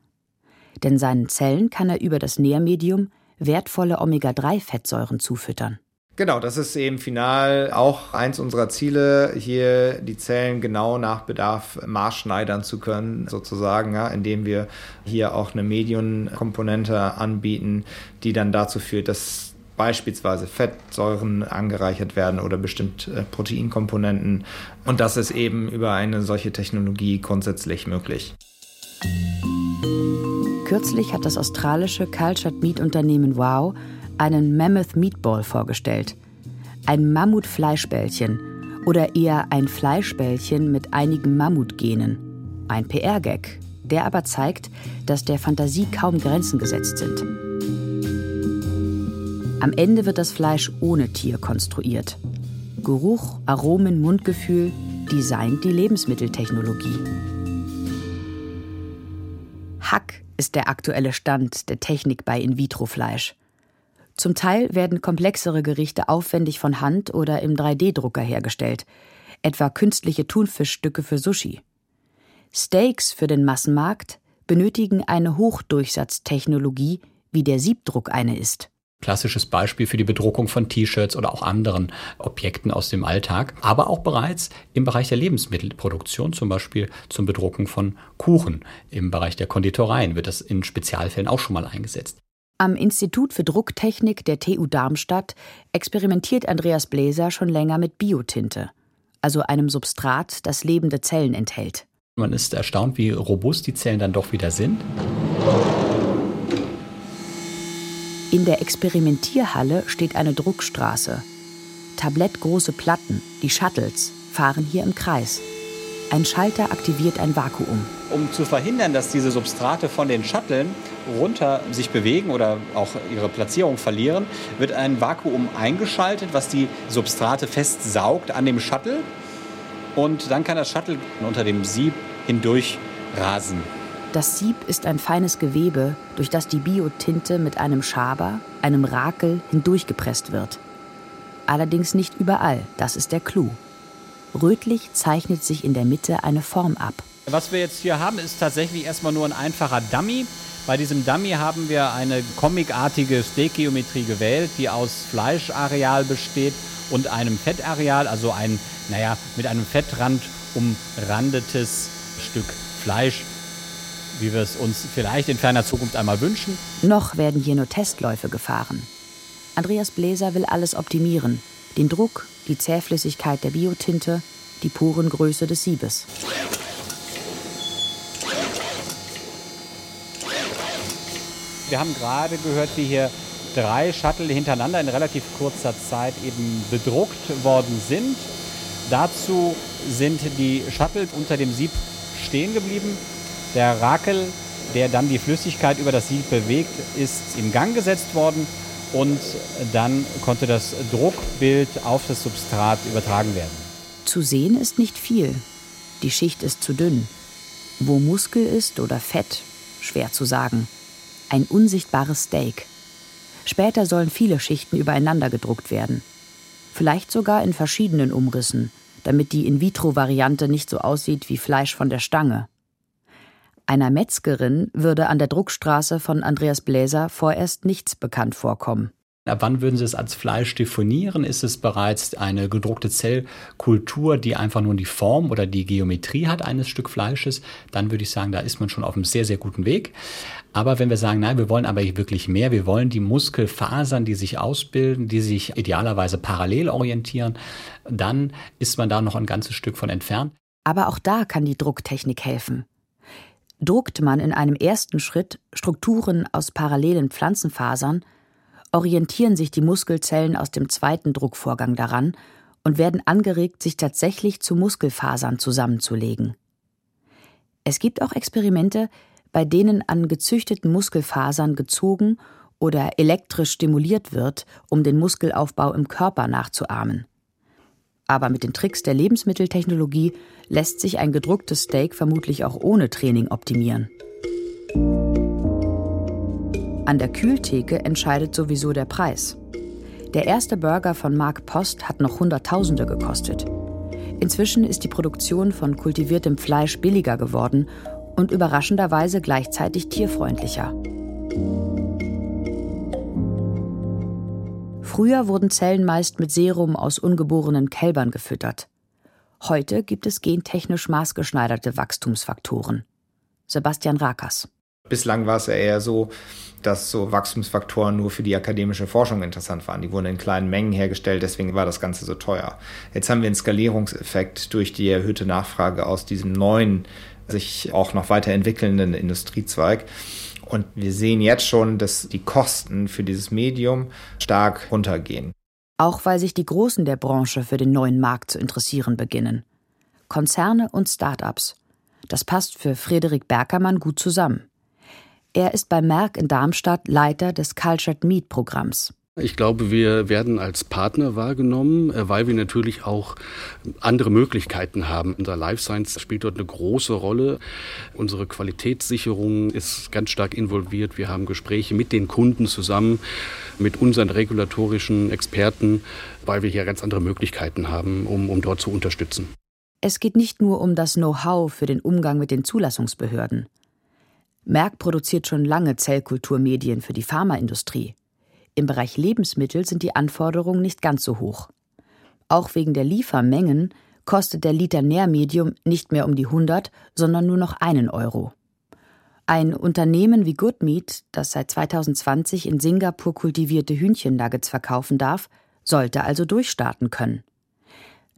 Denn 0.81 0.97
seinen 0.97 1.29
Zellen 1.29 1.69
kann 1.69 1.91
er 1.91 2.01
über 2.01 2.17
das 2.17 2.39
Nährmedium 2.39 3.11
wertvolle 3.37 3.99
Omega-3-Fettsäuren 3.99 5.19
zufüttern. 5.19 5.77
Genau, 6.15 6.39
das 6.39 6.57
ist 6.57 6.75
eben 6.75 6.99
final 6.99 7.71
auch 7.73 8.13
eins 8.13 8.39
unserer 8.39 8.69
Ziele, 8.69 9.33
hier 9.35 9.93
die 9.93 10.15
Zellen 10.15 10.61
genau 10.61 10.99
nach 10.99 11.21
Bedarf 11.21 11.79
maßschneidern 11.87 12.63
zu 12.63 12.79
können, 12.79 13.27
sozusagen, 13.27 13.95
ja, 13.95 14.07
indem 14.09 14.45
wir 14.45 14.67
hier 15.05 15.33
auch 15.33 15.53
eine 15.53 15.63
Medienkomponente 15.63 17.15
anbieten, 17.17 17.83
die 18.21 18.31
dann 18.31 18.51
dazu 18.51 18.77
führt, 18.77 19.07
dass 19.07 19.53
beispielsweise 19.75 20.45
Fettsäuren 20.45 21.41
angereichert 21.41 22.15
werden 22.15 22.39
oder 22.39 22.57
bestimmte 22.57 23.11
äh, 23.11 23.23
Proteinkomponenten. 23.23 24.43
Und 24.85 24.99
das 24.99 25.17
ist 25.17 25.31
eben 25.31 25.67
über 25.67 25.93
eine 25.93 26.21
solche 26.21 26.51
Technologie 26.51 27.21
grundsätzlich 27.21 27.87
möglich. 27.87 28.35
Kürzlich 30.65 31.11
hat 31.11 31.25
das 31.25 31.37
australische 31.37 32.05
Cultured 32.05 32.61
Meat 32.61 32.79
Unternehmen 32.79 33.35
Wow 33.35 33.73
einen 34.17 34.57
Mammoth 34.57 34.95
Meatball 34.95 35.43
vorgestellt. 35.43 36.15
Ein 36.85 37.13
Mammut-Fleischbällchen 37.13 38.39
oder 38.85 39.15
eher 39.15 39.51
ein 39.51 39.67
Fleischbällchen 39.67 40.71
mit 40.71 40.93
einigen 40.93 41.37
Mammutgenen. 41.37 42.65
Ein 42.67 42.87
PR-Gag, 42.87 43.59
der 43.83 44.05
aber 44.05 44.23
zeigt, 44.23 44.69
dass 45.05 45.23
der 45.23 45.39
Fantasie 45.39 45.87
kaum 45.91 46.19
Grenzen 46.19 46.59
gesetzt 46.59 46.97
sind. 46.97 47.21
Am 49.61 49.71
Ende 49.77 50.05
wird 50.05 50.17
das 50.17 50.31
Fleisch 50.31 50.71
ohne 50.81 51.09
Tier 51.13 51.37
konstruiert. 51.37 52.17
Geruch, 52.83 53.39
Aromen, 53.45 54.01
Mundgefühl 54.01 54.73
designt 55.09 55.63
die 55.63 55.71
Lebensmitteltechnologie. 55.71 56.99
Hack 59.79 60.21
ist 60.35 60.55
der 60.55 60.67
aktuelle 60.67 61.13
Stand 61.13 61.69
der 61.69 61.79
Technik 61.79 62.25
bei 62.25 62.41
In-vitro-Fleisch. 62.41 63.35
Zum 64.15 64.35
Teil 64.35 64.73
werden 64.73 65.01
komplexere 65.01 65.63
Gerichte 65.63 66.09
aufwendig 66.09 66.59
von 66.59 66.81
Hand 66.81 67.13
oder 67.13 67.41
im 67.41 67.55
3D-Drucker 67.55 68.21
hergestellt, 68.21 68.85
etwa 69.41 69.69
künstliche 69.69 70.27
Thunfischstücke 70.27 71.03
für 71.03 71.17
Sushi. 71.17 71.61
Steaks 72.51 73.11
für 73.11 73.27
den 73.27 73.43
Massenmarkt 73.43 74.19
benötigen 74.45 75.03
eine 75.03 75.37
Hochdurchsatztechnologie, 75.37 77.01
wie 77.31 77.43
der 77.43 77.59
Siebdruck 77.59 78.11
eine 78.13 78.37
ist 78.37 78.69
klassisches 79.03 79.45
Beispiel 79.45 79.85
für 79.85 79.97
die 79.97 80.05
Bedruckung 80.05 80.47
von 80.47 80.69
T-Shirts 80.69 81.15
oder 81.15 81.33
auch 81.33 81.43
anderen 81.43 81.91
Objekten 82.17 82.71
aus 82.71 82.89
dem 82.89 83.03
Alltag, 83.03 83.53
aber 83.61 83.87
auch 83.89 83.99
bereits 83.99 84.49
im 84.73 84.85
Bereich 84.85 85.09
der 85.09 85.17
Lebensmittelproduktion, 85.17 86.31
zum 86.31 86.49
Beispiel 86.49 86.89
zum 87.09 87.25
Bedrucken 87.25 87.67
von 87.67 87.97
Kuchen. 88.17 88.63
Im 88.89 89.11
Bereich 89.11 89.35
der 89.35 89.47
Konditoreien 89.47 90.15
wird 90.15 90.27
das 90.27 90.39
in 90.39 90.63
Spezialfällen 90.63 91.27
auch 91.27 91.39
schon 91.39 91.53
mal 91.53 91.67
eingesetzt. 91.67 92.22
Am 92.63 92.77
Institut 92.77 93.33
für 93.33 93.43
Drucktechnik 93.43 94.23
der 94.23 94.39
TU 94.39 94.67
Darmstadt 94.67 95.35
experimentiert 95.73 96.47
Andreas 96.47 96.87
Bläser 96.87 97.29
schon 97.29 97.49
länger 97.49 97.77
mit 97.77 97.97
Biotinte, 97.97 98.69
also 99.19 99.41
einem 99.41 99.67
Substrat, 99.67 100.45
das 100.45 100.63
lebende 100.63 101.01
Zellen 101.01 101.33
enthält. 101.33 101.87
Man 102.15 102.31
ist 102.31 102.53
erstaunt, 102.53 102.97
wie 102.97 103.09
robust 103.09 103.67
die 103.67 103.73
Zellen 103.73 103.99
dann 103.99 104.13
doch 104.13 104.31
wieder 104.31 104.49
sind. 104.49 104.79
In 108.31 108.45
der 108.45 108.61
Experimentierhalle 108.61 109.83
steht 109.87 110.15
eine 110.15 110.31
Druckstraße. 110.31 111.21
Tablettgroße 111.97 112.71
Platten, 112.71 113.21
die 113.41 113.49
Shuttles, 113.49 114.13
fahren 114.31 114.63
hier 114.63 114.83
im 114.83 114.95
Kreis. 114.95 115.41
Ein 116.11 116.23
Schalter 116.23 116.71
aktiviert 116.71 117.19
ein 117.19 117.35
Vakuum. 117.35 117.85
Um 118.13 118.31
zu 118.31 118.45
verhindern, 118.45 118.93
dass 118.93 119.09
diese 119.09 119.31
Substrate 119.31 119.89
von 119.89 120.07
den 120.07 120.23
Shuttlen 120.23 120.69
runter 121.19 121.61
sich 121.71 121.89
bewegen 121.89 122.29
oder 122.29 122.57
auch 122.75 122.89
ihre 123.11 123.27
Platzierung 123.27 123.77
verlieren, 123.77 124.27
wird 124.59 124.71
ein 124.71 125.01
Vakuum 125.01 125.49
eingeschaltet, 125.59 126.29
was 126.31 126.47
die 126.47 126.67
Substrate 126.89 127.47
festsaugt 127.47 128.29
an 128.29 128.45
dem 128.45 128.59
Shuttle. 128.59 128.99
Und 129.95 130.29
dann 130.29 130.43
kann 130.43 130.57
das 130.57 130.69
Shuttle 130.69 130.97
unter 131.21 131.43
dem 131.43 131.65
Sieb 131.65 131.93
hindurch 132.27 132.77
rasen. 133.17 133.63
Das 134.11 134.37
Sieb 134.37 134.57
ist 134.67 134.85
ein 134.85 134.99
feines 134.99 135.39
Gewebe, 135.39 135.95
durch 136.15 136.29
das 136.29 136.47
die 136.47 136.59
Biotinte 136.59 137.39
mit 137.39 137.57
einem 137.57 137.81
Schaber, 137.81 138.39
einem 138.61 138.85
Rakel 138.85 139.41
hindurchgepresst 139.49 140.31
wird. 140.31 140.59
Allerdings 141.47 141.95
nicht 141.95 142.19
überall, 142.19 142.61
das 142.77 142.95
ist 142.95 143.11
der 143.11 143.21
Clou. 143.21 143.49
Rötlich 144.39 144.93
zeichnet 144.93 145.43
sich 145.43 145.63
in 145.63 145.73
der 145.73 145.85
Mitte 145.85 146.23
eine 146.23 146.43
Form 146.43 146.77
ab. 146.77 146.93
Was 147.25 147.51
wir 147.51 147.59
jetzt 147.59 147.81
hier 147.81 147.99
haben, 147.99 148.19
ist 148.19 148.39
tatsächlich 148.39 148.85
erstmal 148.85 149.13
nur 149.13 149.25
ein 149.25 149.33
einfacher 149.33 149.81
Dummy. 149.91 150.25
Bei 150.67 150.77
diesem 150.77 151.05
Dummy 151.05 151.31
haben 151.31 151.69
wir 151.69 151.91
eine 151.93 152.23
comicartige 152.35 153.23
Steakgeometrie 153.23 154.03
gewählt, 154.03 154.51
die 154.57 154.69
aus 154.69 154.91
Fleischareal 155.09 156.03
besteht 156.03 156.53
und 156.89 157.07
einem 157.07 157.37
Fettareal, 157.37 158.07
also 158.07 158.31
ein, 158.31 158.59
naja, 158.89 159.17
mit 159.35 159.47
einem 159.47 159.65
Fettrand 159.65 160.21
umrandetes 160.55 161.89
Stück 162.19 162.45
Fleisch 162.83 163.23
wie 164.19 164.33
wir 164.33 164.41
es 164.41 164.55
uns 164.55 164.85
vielleicht 164.93 165.29
in 165.29 165.37
ferner 165.37 165.65
Zukunft 165.65 165.95
einmal 165.95 166.21
wünschen. 166.21 166.57
Noch 166.81 167.17
werden 167.17 167.41
hier 167.41 167.55
nur 167.55 167.67
Testläufe 167.67 168.29
gefahren. 168.29 168.85
Andreas 169.55 169.91
Bläser 169.91 170.33
will 170.33 170.45
alles 170.45 170.75
optimieren. 170.75 171.41
Den 171.77 171.89
Druck, 171.89 172.27
die 172.47 172.57
Zähflüssigkeit 172.57 173.43
der 173.43 173.51
Biotinte, 173.51 174.21
die 174.63 174.69
Porengröße 174.69 175.47
des 175.47 175.63
Siebes. 175.63 176.05
Wir 181.69 181.79
haben 181.79 181.95
gerade 181.99 182.37
gehört, 182.37 182.69
wie 182.75 182.85
hier 182.85 183.09
drei 183.55 183.93
Shuttle 183.93 184.33
hintereinander 184.33 184.79
in 184.79 184.89
relativ 184.89 185.23
kurzer 185.37 185.73
Zeit 185.89 186.13
eben 186.25 186.63
bedruckt 186.71 187.43
worden 187.43 187.81
sind. 187.87 188.17
Dazu 188.89 189.55
sind 189.89 190.21
die 190.37 190.63
Shuttle 190.69 191.07
unter 191.13 191.37
dem 191.37 191.53
Sieb 191.53 191.71
stehen 192.25 192.53
geblieben 192.53 192.97
der 193.53 193.81
Rakel, 193.81 194.27
der 194.73 194.89
dann 194.89 195.09
die 195.09 195.19
Flüssigkeit 195.19 195.77
über 195.77 195.91
das 195.91 196.07
Sieb 196.07 196.29
bewegt, 196.29 196.71
ist 196.97 197.37
in 197.37 197.51
Gang 197.51 197.75
gesetzt 197.75 198.15
worden 198.15 198.47
und 198.93 199.19
dann 199.71 200.05
konnte 200.21 200.47
das 200.47 200.73
Druckbild 200.91 201.67
auf 201.83 202.03
das 202.07 202.23
Substrat 202.23 202.79
übertragen 202.89 203.35
werden. 203.35 203.51
Zu 204.05 204.21
sehen 204.21 204.59
ist 204.59 204.79
nicht 204.79 204.97
viel. 204.97 205.35
Die 206.01 206.11
Schicht 206.11 206.43
ist 206.43 206.63
zu 206.63 206.73
dünn. 206.73 207.07
Wo 207.79 207.99
Muskel 207.99 208.45
ist 208.45 208.79
oder 208.79 208.99
Fett, 208.99 209.41
schwer 209.81 210.11
zu 210.11 210.25
sagen. 210.25 210.67
Ein 211.29 211.43
unsichtbares 211.43 212.23
Steak. 212.23 212.65
Später 213.45 213.85
sollen 213.85 214.09
viele 214.09 214.39
Schichten 214.39 214.77
übereinander 214.77 215.29
gedruckt 215.29 215.71
werden. 215.71 216.01
Vielleicht 216.73 217.11
sogar 217.11 217.43
in 217.43 217.53
verschiedenen 217.53 218.13
Umrissen, 218.13 218.71
damit 219.03 219.31
die 219.31 219.47
In-vitro-Variante 219.47 220.47
nicht 220.47 220.69
so 220.69 220.79
aussieht 220.79 221.29
wie 221.29 221.37
Fleisch 221.37 221.75
von 221.75 221.89
der 221.89 221.99
Stange. 221.99 222.47
Einer 223.65 223.89
Metzgerin 223.89 224.69
würde 224.73 225.07
an 225.07 225.19
der 225.19 225.27
Druckstraße 225.27 225.99
von 225.99 226.23
Andreas 226.23 226.61
Bläser 226.61 227.09
vorerst 227.09 227.65
nichts 227.65 227.95
bekannt 227.95 228.35
vorkommen. 228.35 228.91
Ab 229.25 229.37
wann 229.41 229.61
würden 229.61 229.77
Sie 229.77 229.85
es 229.85 229.95
als 229.95 230.15
Fleisch 230.15 230.53
definieren? 230.53 231.23
Ist 231.23 231.45
es 231.45 231.57
bereits 231.57 232.13
eine 232.13 232.49
gedruckte 232.49 232.89
Zellkultur, 232.89 234.17
die 234.17 234.35
einfach 234.35 234.59
nur 234.59 234.75
die 234.75 234.83
Form 234.83 235.31
oder 235.31 235.45
die 235.45 235.65
Geometrie 235.65 236.27
hat 236.27 236.43
eines 236.43 236.67
Stück 236.67 236.89
Fleisches? 236.89 237.41
Dann 237.71 237.89
würde 237.89 238.03
ich 238.03 238.09
sagen, 238.09 238.33
da 238.33 238.39
ist 238.39 238.59
man 238.59 238.67
schon 238.67 238.83
auf 238.83 238.95
einem 238.95 239.05
sehr, 239.05 239.23
sehr 239.23 239.37
guten 239.37 239.65
Weg. 239.65 239.93
Aber 240.53 240.79
wenn 240.79 240.89
wir 240.89 240.97
sagen, 240.97 241.19
nein, 241.19 241.37
wir 241.37 241.49
wollen 241.49 241.65
aber 241.65 241.81
wirklich 241.81 242.27
mehr, 242.27 242.51
wir 242.51 242.65
wollen 242.65 242.89
die 242.89 242.99
Muskelfasern, 242.99 244.05
die 244.05 244.15
sich 244.15 244.37
ausbilden, 244.37 245.07
die 245.07 245.21
sich 245.21 245.57
idealerweise 245.57 246.17
parallel 246.17 246.69
orientieren, 246.69 247.37
dann 247.89 248.33
ist 248.59 248.77
man 248.77 248.87
da 248.87 249.01
noch 249.01 249.15
ein 249.15 249.25
ganzes 249.25 249.55
Stück 249.55 249.77
von 249.77 249.89
entfernt. 249.89 250.33
Aber 250.63 250.87
auch 250.87 250.99
da 250.99 251.25
kann 251.25 251.43
die 251.43 251.57
Drucktechnik 251.57 252.23
helfen 252.23 252.65
druckt 253.63 254.01
man 254.01 254.19
in 254.19 254.33
einem 254.33 254.55
ersten 254.55 254.99
Schritt 254.99 255.39
Strukturen 255.53 256.27
aus 256.31 256.51
parallelen 256.51 257.09
Pflanzenfasern, 257.09 258.03
orientieren 258.71 259.35
sich 259.35 259.51
die 259.51 259.61
Muskelzellen 259.61 260.35
aus 260.35 260.51
dem 260.51 260.69
zweiten 260.69 261.13
Druckvorgang 261.13 261.75
daran 261.75 262.15
und 262.63 262.77
werden 262.77 263.01
angeregt, 263.05 263.61
sich 263.61 263.77
tatsächlich 263.77 264.39
zu 264.39 264.55
Muskelfasern 264.55 265.39
zusammenzulegen. 265.39 266.35
Es 267.63 267.79
gibt 267.79 268.01
auch 268.01 268.13
Experimente, 268.13 268.89
bei 269.33 269.43
denen 269.43 269.83
an 269.87 270.07
gezüchteten 270.07 270.71
Muskelfasern 270.71 271.55
gezogen 271.55 272.17
oder 272.59 272.91
elektrisch 272.97 273.51
stimuliert 273.51 274.13
wird, 274.13 274.45
um 274.69 274.83
den 274.83 274.97
Muskelaufbau 274.97 275.73
im 275.73 275.89
Körper 275.89 276.29
nachzuahmen. 276.29 277.05
Aber 278.07 278.29
mit 278.29 278.43
den 278.43 278.53
Tricks 278.53 278.83
der 278.83 278.93
Lebensmitteltechnologie 278.93 280.13
lässt 280.47 280.79
sich 280.79 280.99
ein 280.99 281.11
gedrucktes 281.11 281.63
Steak 281.63 281.95
vermutlich 281.95 282.45
auch 282.45 282.55
ohne 282.55 282.89
Training 282.89 283.27
optimieren. 283.29 283.89
An 286.85 286.97
der 286.99 287.09
Kühltheke 287.09 287.83
entscheidet 287.83 288.35
sowieso 288.35 288.71
der 288.71 288.85
Preis. 288.85 289.37
Der 290.13 290.27
erste 290.27 290.57
Burger 290.57 290.93
von 290.93 291.17
Mark 291.17 291.45
Post 291.45 291.89
hat 291.89 292.01
noch 292.01 292.19
Hunderttausende 292.19 292.85
gekostet. 292.85 293.45
Inzwischen 294.19 294.63
ist 294.63 294.83
die 294.83 294.89
Produktion 294.89 295.51
von 295.51 295.75
kultiviertem 295.75 296.37
Fleisch 296.37 296.79
billiger 296.79 297.17
geworden 297.17 297.67
und 298.15 298.31
überraschenderweise 298.31 299.21
gleichzeitig 299.21 299.89
tierfreundlicher. 299.89 300.73
Früher 304.81 305.27
wurden 305.27 305.49
Zellen 305.49 305.85
meist 305.85 306.19
mit 306.19 306.31
Serum 306.31 306.75
aus 306.75 306.99
ungeborenen 306.99 307.69
Kälbern 307.69 308.11
gefüttert. 308.11 308.67
Heute 309.41 309.83
gibt 309.83 310.05
es 310.05 310.21
gentechnisch 310.21 310.87
maßgeschneiderte 310.87 311.75
Wachstumsfaktoren. 311.77 312.85
Sebastian 313.47 313.97
Rakas. 313.97 314.47
Bislang 314.89 315.25
war 315.25 315.37
es 315.37 315.47
ja 315.47 315.53
eher 315.53 315.81
so, 315.81 316.09
dass 316.61 316.91
so 316.91 317.11
Wachstumsfaktoren 317.11 317.95
nur 317.95 318.09
für 318.09 318.23
die 318.23 318.35
akademische 318.35 318.85
Forschung 318.85 319.23
interessant 319.23 319.67
waren. 319.67 319.81
Die 319.81 319.91
wurden 319.91 320.07
in 320.07 320.17
kleinen 320.17 320.49
Mengen 320.49 320.71
hergestellt, 320.71 321.23
deswegen 321.23 321.53
war 321.53 321.65
das 321.65 321.79
Ganze 321.79 322.05
so 322.05 322.15
teuer. 322.15 322.57
Jetzt 322.93 323.09
haben 323.09 323.21
wir 323.21 323.27
einen 323.27 323.35
Skalierungseffekt 323.35 324.53
durch 324.53 324.73
die 324.73 324.89
erhöhte 324.89 325.25
Nachfrage 325.25 325.85
aus 325.85 326.05
diesem 326.05 326.33
neuen, 326.33 326.85
sich 327.27 327.73
auch 327.73 327.93
noch 327.93 328.09
weiterentwickelnden 328.09 328.93
Industriezweig. 328.93 329.85
Und 330.45 330.65
wir 330.75 330.91
sehen 330.91 331.21
jetzt 331.21 331.47
schon, 331.47 331.77
dass 331.77 332.07
die 332.09 332.19
Kosten 332.19 332.87
für 332.87 333.03
dieses 333.03 333.31
Medium 333.31 333.87
stark 334.19 334.67
runtergehen. 334.71 335.31
Auch 335.77 336.05
weil 336.05 336.19
sich 336.19 336.33
die 336.33 336.45
Großen 336.45 336.85
der 336.85 336.97
Branche 336.97 337.43
für 337.43 337.57
den 337.57 337.71
neuen 337.71 337.99
Markt 337.99 338.31
zu 338.31 338.39
interessieren 338.39 338.97
beginnen. 338.97 339.43
Konzerne 340.07 340.69
und 340.71 340.89
Start-ups. 340.89 341.55
Das 342.07 342.23
passt 342.23 342.57
für 342.57 342.75
Frederik 342.75 343.27
Berkermann 343.27 343.79
gut 343.79 343.97
zusammen. 343.97 344.49
Er 345.33 345.53
ist 345.53 345.69
bei 345.69 345.81
Merck 345.81 346.17
in 346.17 346.27
Darmstadt 346.27 346.87
Leiter 346.87 347.33
des 347.33 347.55
Cultured 347.55 348.03
Meat 348.03 348.29
Programms. 348.29 348.93
Ich 349.21 349.35
glaube, 349.35 349.69
wir 349.69 350.09
werden 350.09 350.39
als 350.39 350.63
Partner 350.63 351.15
wahrgenommen, 351.15 351.91
äh, 351.91 352.09
weil 352.09 352.25
wir 352.25 352.33
natürlich 352.33 352.83
auch 352.83 353.15
andere 353.79 354.09
Möglichkeiten 354.09 354.89
haben. 354.89 355.13
Unser 355.13 355.37
Life 355.37 355.61
Science 355.61 356.01
spielt 356.01 356.23
dort 356.23 356.35
eine 356.35 356.45
große 356.45 356.93
Rolle. 356.93 357.37
Unsere 357.93 358.25
Qualitätssicherung 358.25 359.51
ist 359.51 359.91
ganz 359.91 360.09
stark 360.09 360.33
involviert. 360.33 360.97
Wir 360.97 361.09
haben 361.09 361.27
Gespräche 361.27 361.75
mit 361.75 361.91
den 361.91 362.07
Kunden 362.07 362.47
zusammen, 362.47 362.99
mit 363.59 363.79
unseren 363.79 364.09
regulatorischen 364.09 365.11
Experten, 365.11 365.83
weil 366.25 366.41
wir 366.41 366.49
hier 366.49 366.65
ganz 366.65 366.81
andere 366.81 366.99
Möglichkeiten 366.99 367.69
haben, 367.69 368.07
um, 368.07 368.31
um 368.31 368.41
dort 368.41 368.61
zu 368.61 368.71
unterstützen. 368.71 369.27
Es 369.79 369.99
geht 369.99 370.15
nicht 370.15 370.41
nur 370.41 370.59
um 370.59 370.73
das 370.73 370.93
Know-how 370.93 371.53
für 371.53 371.67
den 371.67 371.81
Umgang 371.81 372.17
mit 372.17 372.31
den 372.31 372.43
Zulassungsbehörden. 372.43 373.45
Merck 374.43 374.79
produziert 374.79 375.27
schon 375.27 375.45
lange 375.45 375.75
Zellkulturmedien 375.75 376.81
für 376.81 376.93
die 376.93 377.03
Pharmaindustrie. 377.03 377.93
Im 378.55 378.65
Bereich 378.65 378.97
Lebensmittel 378.97 379.65
sind 379.65 379.83
die 379.83 379.95
Anforderungen 379.95 380.61
nicht 380.61 380.81
ganz 380.81 381.03
so 381.03 381.19
hoch. 381.19 381.49
Auch 382.27 382.55
wegen 382.55 382.73
der 382.73 382.83
Liefermengen 382.83 383.73
kostet 384.05 384.43
der 384.43 384.53
Liter 384.53 384.81
Nährmedium 384.81 385.55
nicht 385.65 385.91
mehr 385.91 386.05
um 386.05 386.15
die 386.15 386.27
100, 386.27 386.71
sondern 386.95 387.25
nur 387.25 387.37
noch 387.37 387.53
einen 387.53 387.89
Euro. 387.89 388.33
Ein 389.25 389.53
Unternehmen 389.53 390.25
wie 390.25 390.33
Goodmeat, 390.33 391.03
das 391.11 391.31
seit 391.31 391.49
2020 391.49 392.47
in 392.47 392.59
Singapur 392.59 393.13
kultivierte 393.13 393.73
Hühnchennuggets 393.73 394.49
verkaufen 394.49 394.97
darf, 394.97 395.29
sollte 395.63 396.03
also 396.03 396.25
durchstarten 396.25 396.89
können. 396.89 397.23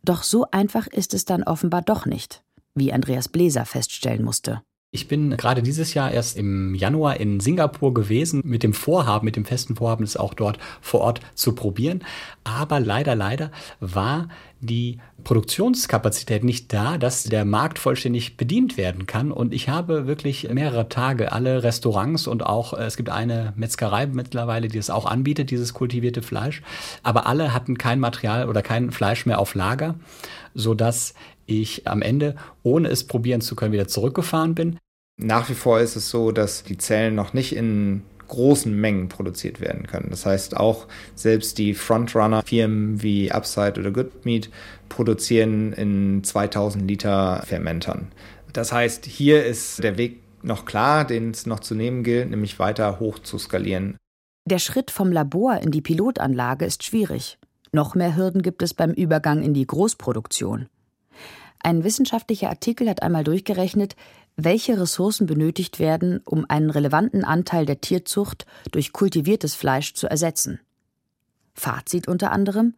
Doch 0.03 0.23
so 0.23 0.47
einfach 0.51 0.87
ist 0.87 1.13
es 1.13 1.25
dann 1.25 1.43
offenbar 1.43 1.83
doch 1.83 2.05
nicht, 2.05 2.43
wie 2.73 2.91
Andreas 2.91 3.29
Bläser 3.29 3.65
feststellen 3.65 4.23
musste. 4.23 4.63
Ich 4.95 5.09
bin 5.09 5.35
gerade 5.35 5.61
dieses 5.61 5.93
Jahr 5.93 6.09
erst 6.09 6.37
im 6.37 6.73
Januar 6.73 7.19
in 7.19 7.41
Singapur 7.41 7.93
gewesen 7.93 8.39
mit 8.45 8.63
dem 8.63 8.71
Vorhaben, 8.71 9.25
mit 9.25 9.35
dem 9.35 9.43
festen 9.43 9.75
Vorhaben, 9.75 10.05
es 10.05 10.15
auch 10.15 10.33
dort 10.33 10.57
vor 10.79 11.01
Ort 11.01 11.19
zu 11.33 11.53
probieren. 11.53 12.01
Aber 12.45 12.79
leider, 12.79 13.13
leider 13.13 13.51
war 13.81 14.29
die 14.61 14.99
Produktionskapazität 15.25 16.45
nicht 16.45 16.71
da, 16.71 16.97
dass 16.97 17.25
der 17.25 17.43
Markt 17.43 17.77
vollständig 17.77 18.37
bedient 18.37 18.77
werden 18.77 19.05
kann. 19.05 19.33
Und 19.33 19.53
ich 19.53 19.67
habe 19.67 20.07
wirklich 20.07 20.47
mehrere 20.49 20.87
Tage 20.87 21.33
alle 21.33 21.61
Restaurants 21.61 22.25
und 22.25 22.45
auch, 22.45 22.71
äh, 22.73 22.85
es 22.85 22.95
gibt 22.95 23.09
eine 23.09 23.51
Metzgerei 23.57 24.05
mittlerweile, 24.07 24.69
die 24.69 24.77
es 24.77 24.89
auch 24.89 25.05
anbietet, 25.05 25.51
dieses 25.51 25.73
kultivierte 25.73 26.21
Fleisch. 26.21 26.61
Aber 27.03 27.27
alle 27.27 27.53
hatten 27.53 27.77
kein 27.77 27.99
Material 27.99 28.47
oder 28.47 28.61
kein 28.61 28.91
Fleisch 28.91 29.25
mehr 29.25 29.39
auf 29.39 29.55
Lager, 29.55 29.95
sodass 30.53 31.15
ich 31.47 31.85
am 31.85 32.01
Ende, 32.01 32.35
ohne 32.63 32.87
es 32.87 33.05
probieren 33.05 33.41
zu 33.41 33.55
können, 33.55 33.73
wieder 33.73 33.89
zurückgefahren 33.89 34.55
bin. 34.55 34.79
Nach 35.17 35.49
wie 35.49 35.53
vor 35.53 35.79
ist 35.79 35.95
es 35.95 36.09
so, 36.09 36.31
dass 36.31 36.63
die 36.63 36.77
Zellen 36.77 37.15
noch 37.15 37.33
nicht 37.33 37.55
in 37.55 38.03
großen 38.27 38.73
Mengen 38.73 39.07
produziert 39.07 39.61
werden 39.61 39.87
können. 39.87 40.07
Das 40.09 40.25
heißt, 40.25 40.57
auch 40.57 40.87
selbst 41.13 41.57
die 41.57 41.73
Frontrunner-Firmen 41.73 43.01
wie 43.01 43.31
Upside 43.31 43.79
oder 43.79 43.91
Goodmeat 43.91 44.49
produzieren 44.89 45.73
in 45.73 46.23
2000 46.23 46.87
Liter 46.87 47.43
Fermentern. 47.45 48.11
Das 48.51 48.71
heißt, 48.71 49.05
hier 49.05 49.45
ist 49.45 49.83
der 49.83 49.97
Weg 49.97 50.21
noch 50.41 50.65
klar, 50.65 51.05
den 51.05 51.31
es 51.31 51.45
noch 51.45 51.59
zu 51.59 51.75
nehmen 51.75 52.03
gilt, 52.03 52.29
nämlich 52.29 52.59
weiter 52.59 52.99
hoch 52.99 53.19
zu 53.19 53.37
skalieren. 53.37 53.97
Der 54.45 54.59
Schritt 54.59 54.91
vom 54.91 55.11
Labor 55.11 55.59
in 55.61 55.71
die 55.71 55.81
Pilotanlage 55.81 56.65
ist 56.65 56.83
schwierig. 56.83 57.37
Noch 57.71 57.95
mehr 57.95 58.15
Hürden 58.15 58.41
gibt 58.41 58.61
es 58.61 58.73
beim 58.73 58.91
Übergang 58.91 59.41
in 59.41 59.53
die 59.53 59.65
Großproduktion. 59.65 60.67
Ein 61.59 61.83
wissenschaftlicher 61.83 62.49
Artikel 62.49 62.87
hat 62.87 63.01
einmal 63.01 63.23
durchgerechnet, 63.23 63.95
welche 64.37 64.79
Ressourcen 64.79 65.25
benötigt 65.25 65.79
werden, 65.79 66.21
um 66.25 66.45
einen 66.47 66.69
relevanten 66.69 67.23
Anteil 67.23 67.65
der 67.65 67.81
Tierzucht 67.81 68.45
durch 68.71 68.93
kultiviertes 68.93 69.55
Fleisch 69.55 69.93
zu 69.93 70.07
ersetzen. 70.07 70.59
Fazit 71.53 72.07
unter 72.07 72.31
anderem: 72.31 72.73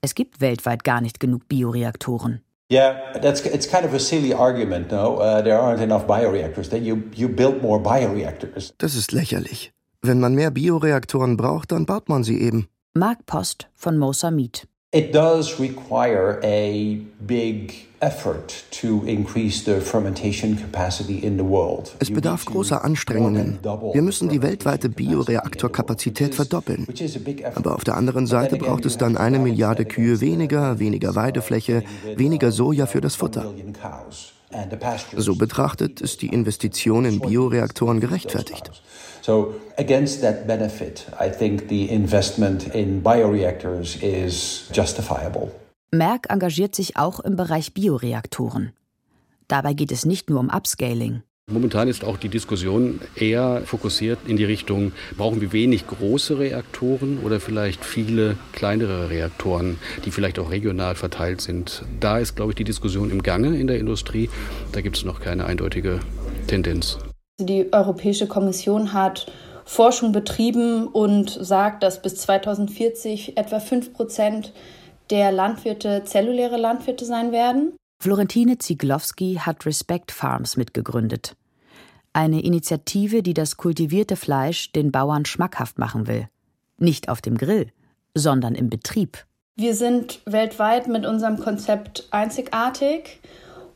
Es 0.00 0.14
gibt 0.14 0.40
weltweit 0.40 0.84
gar 0.84 1.00
nicht 1.00 1.20
genug 1.20 1.48
Bioreaktoren. 1.48 2.42
Yeah, 2.72 3.12
that's 3.20 3.44
it's 3.44 3.68
kind 3.68 3.84
of 3.84 3.92
a 3.92 3.98
silly 3.98 4.32
argument, 4.32 4.90
no? 4.90 5.18
Uh, 5.18 5.42
there 5.42 5.58
aren't 5.58 5.82
enough 5.82 6.06
bioreactors. 6.06 6.70
Then 6.70 6.84
you 6.84 7.02
you 7.14 7.28
build 7.28 7.60
more 7.60 7.78
bioreactors. 7.78 8.72
Das 8.78 8.94
ist 8.94 9.12
lächerlich. 9.12 9.72
Wenn 10.00 10.20
man 10.20 10.34
mehr 10.34 10.50
Bioreaktoren 10.50 11.36
braucht, 11.36 11.70
dann 11.70 11.84
baut 11.84 12.08
man 12.08 12.24
sie 12.24 12.40
eben. 12.40 12.68
Mark 12.94 13.26
Post 13.26 13.68
von 13.74 13.98
Mosa 13.98 14.30
Meat. 14.30 14.66
It 14.94 15.14
does 15.14 15.58
require 15.58 16.38
a 16.42 17.00
big 17.26 17.88
effort 18.02 18.64
to 18.72 19.02
increase 19.06 19.64
the 19.64 19.80
fermentation 19.80 20.54
capacity 20.54 21.24
in 21.24 21.38
the 21.38 21.44
world. 21.44 21.96
Es 21.98 22.12
bedarf 22.12 22.44
großer 22.44 22.84
Anstrengungen. 22.84 23.58
Wir 23.62 24.02
müssen 24.02 24.28
die 24.28 24.42
weltweite 24.42 24.90
Bioreaktorkapazität 24.90 26.34
verdoppeln. 26.34 26.86
Aber 27.54 27.74
auf 27.74 27.84
der 27.84 27.96
anderen 27.96 28.26
Seite 28.26 28.58
braucht 28.58 28.84
es 28.84 28.98
dann 28.98 29.16
eine 29.16 29.38
Milliarde 29.38 29.86
Kühe 29.86 30.20
weniger, 30.20 30.78
weniger 30.78 31.14
Weidefläche, 31.14 31.84
weniger 32.16 32.52
Soja 32.52 32.84
für 32.84 33.00
das 33.00 33.14
Futter. 33.14 33.50
So 35.16 35.34
betrachtet 35.34 36.00
ist 36.00 36.22
die 36.22 36.28
Investition 36.28 37.04
in 37.04 37.20
Bioreaktoren 37.20 38.00
gerechtfertigt. 38.00 38.70
So 39.22 39.54
against 39.76 40.22
that 40.22 40.46
benefit, 40.46 41.06
I 41.20 41.30
think 41.30 41.68
the 41.68 41.88
investment 41.88 42.74
in 42.74 43.02
bioreactors 43.02 43.96
is 44.02 44.64
justifiable. 44.72 45.52
Merck 45.92 46.30
engagiert 46.30 46.74
sich 46.74 46.96
auch 46.96 47.20
im 47.20 47.36
Bereich 47.36 47.74
Bioreaktoren. 47.74 48.72
Dabei 49.46 49.74
geht 49.74 49.92
es 49.92 50.06
nicht 50.06 50.30
nur 50.30 50.40
um 50.40 50.48
Upscaling. 50.48 51.22
Momentan 51.50 51.88
ist 51.88 52.04
auch 52.04 52.16
die 52.16 52.28
Diskussion 52.28 53.00
eher 53.16 53.62
fokussiert 53.66 54.20
in 54.26 54.36
die 54.36 54.44
Richtung, 54.44 54.92
brauchen 55.18 55.40
wir 55.40 55.52
wenig 55.52 55.86
große 55.86 56.38
Reaktoren 56.38 57.18
oder 57.18 57.40
vielleicht 57.40 57.84
viele 57.84 58.36
kleinere 58.52 59.10
Reaktoren, 59.10 59.78
die 60.04 60.12
vielleicht 60.12 60.38
auch 60.38 60.50
regional 60.50 60.94
verteilt 60.94 61.40
sind. 61.40 61.82
Da 61.98 62.18
ist, 62.18 62.36
glaube 62.36 62.52
ich, 62.52 62.56
die 62.56 62.64
Diskussion 62.64 63.10
im 63.10 63.22
Gange 63.22 63.58
in 63.58 63.66
der 63.66 63.78
Industrie. 63.78 64.30
Da 64.70 64.80
gibt 64.80 64.96
es 64.96 65.04
noch 65.04 65.20
keine 65.20 65.44
eindeutige 65.44 66.00
Tendenz. 66.46 66.98
Die 67.40 67.72
Europäische 67.72 68.28
Kommission 68.28 68.92
hat 68.92 69.26
Forschung 69.64 70.12
betrieben 70.12 70.86
und 70.86 71.30
sagt, 71.30 71.82
dass 71.82 72.00
bis 72.00 72.16
2040 72.16 73.36
etwa 73.36 73.58
5 73.58 73.92
Prozent 73.92 74.52
der 75.10 75.32
Landwirte 75.32 76.02
zelluläre 76.04 76.56
Landwirte 76.56 77.04
sein 77.04 77.32
werden. 77.32 77.72
Florentine 78.02 78.58
Zieglowski 78.58 79.36
hat 79.36 79.64
Respect 79.64 80.10
Farms 80.10 80.56
mitgegründet. 80.56 81.36
Eine 82.12 82.42
Initiative, 82.42 83.22
die 83.22 83.32
das 83.32 83.56
kultivierte 83.56 84.16
Fleisch 84.16 84.72
den 84.72 84.90
Bauern 84.90 85.24
schmackhaft 85.24 85.78
machen 85.78 86.08
will. 86.08 86.28
Nicht 86.78 87.08
auf 87.08 87.20
dem 87.20 87.38
Grill, 87.38 87.68
sondern 88.12 88.56
im 88.56 88.70
Betrieb. 88.70 89.24
Wir 89.54 89.76
sind 89.76 90.20
weltweit 90.26 90.88
mit 90.88 91.06
unserem 91.06 91.38
Konzept 91.38 92.08
einzigartig 92.10 93.20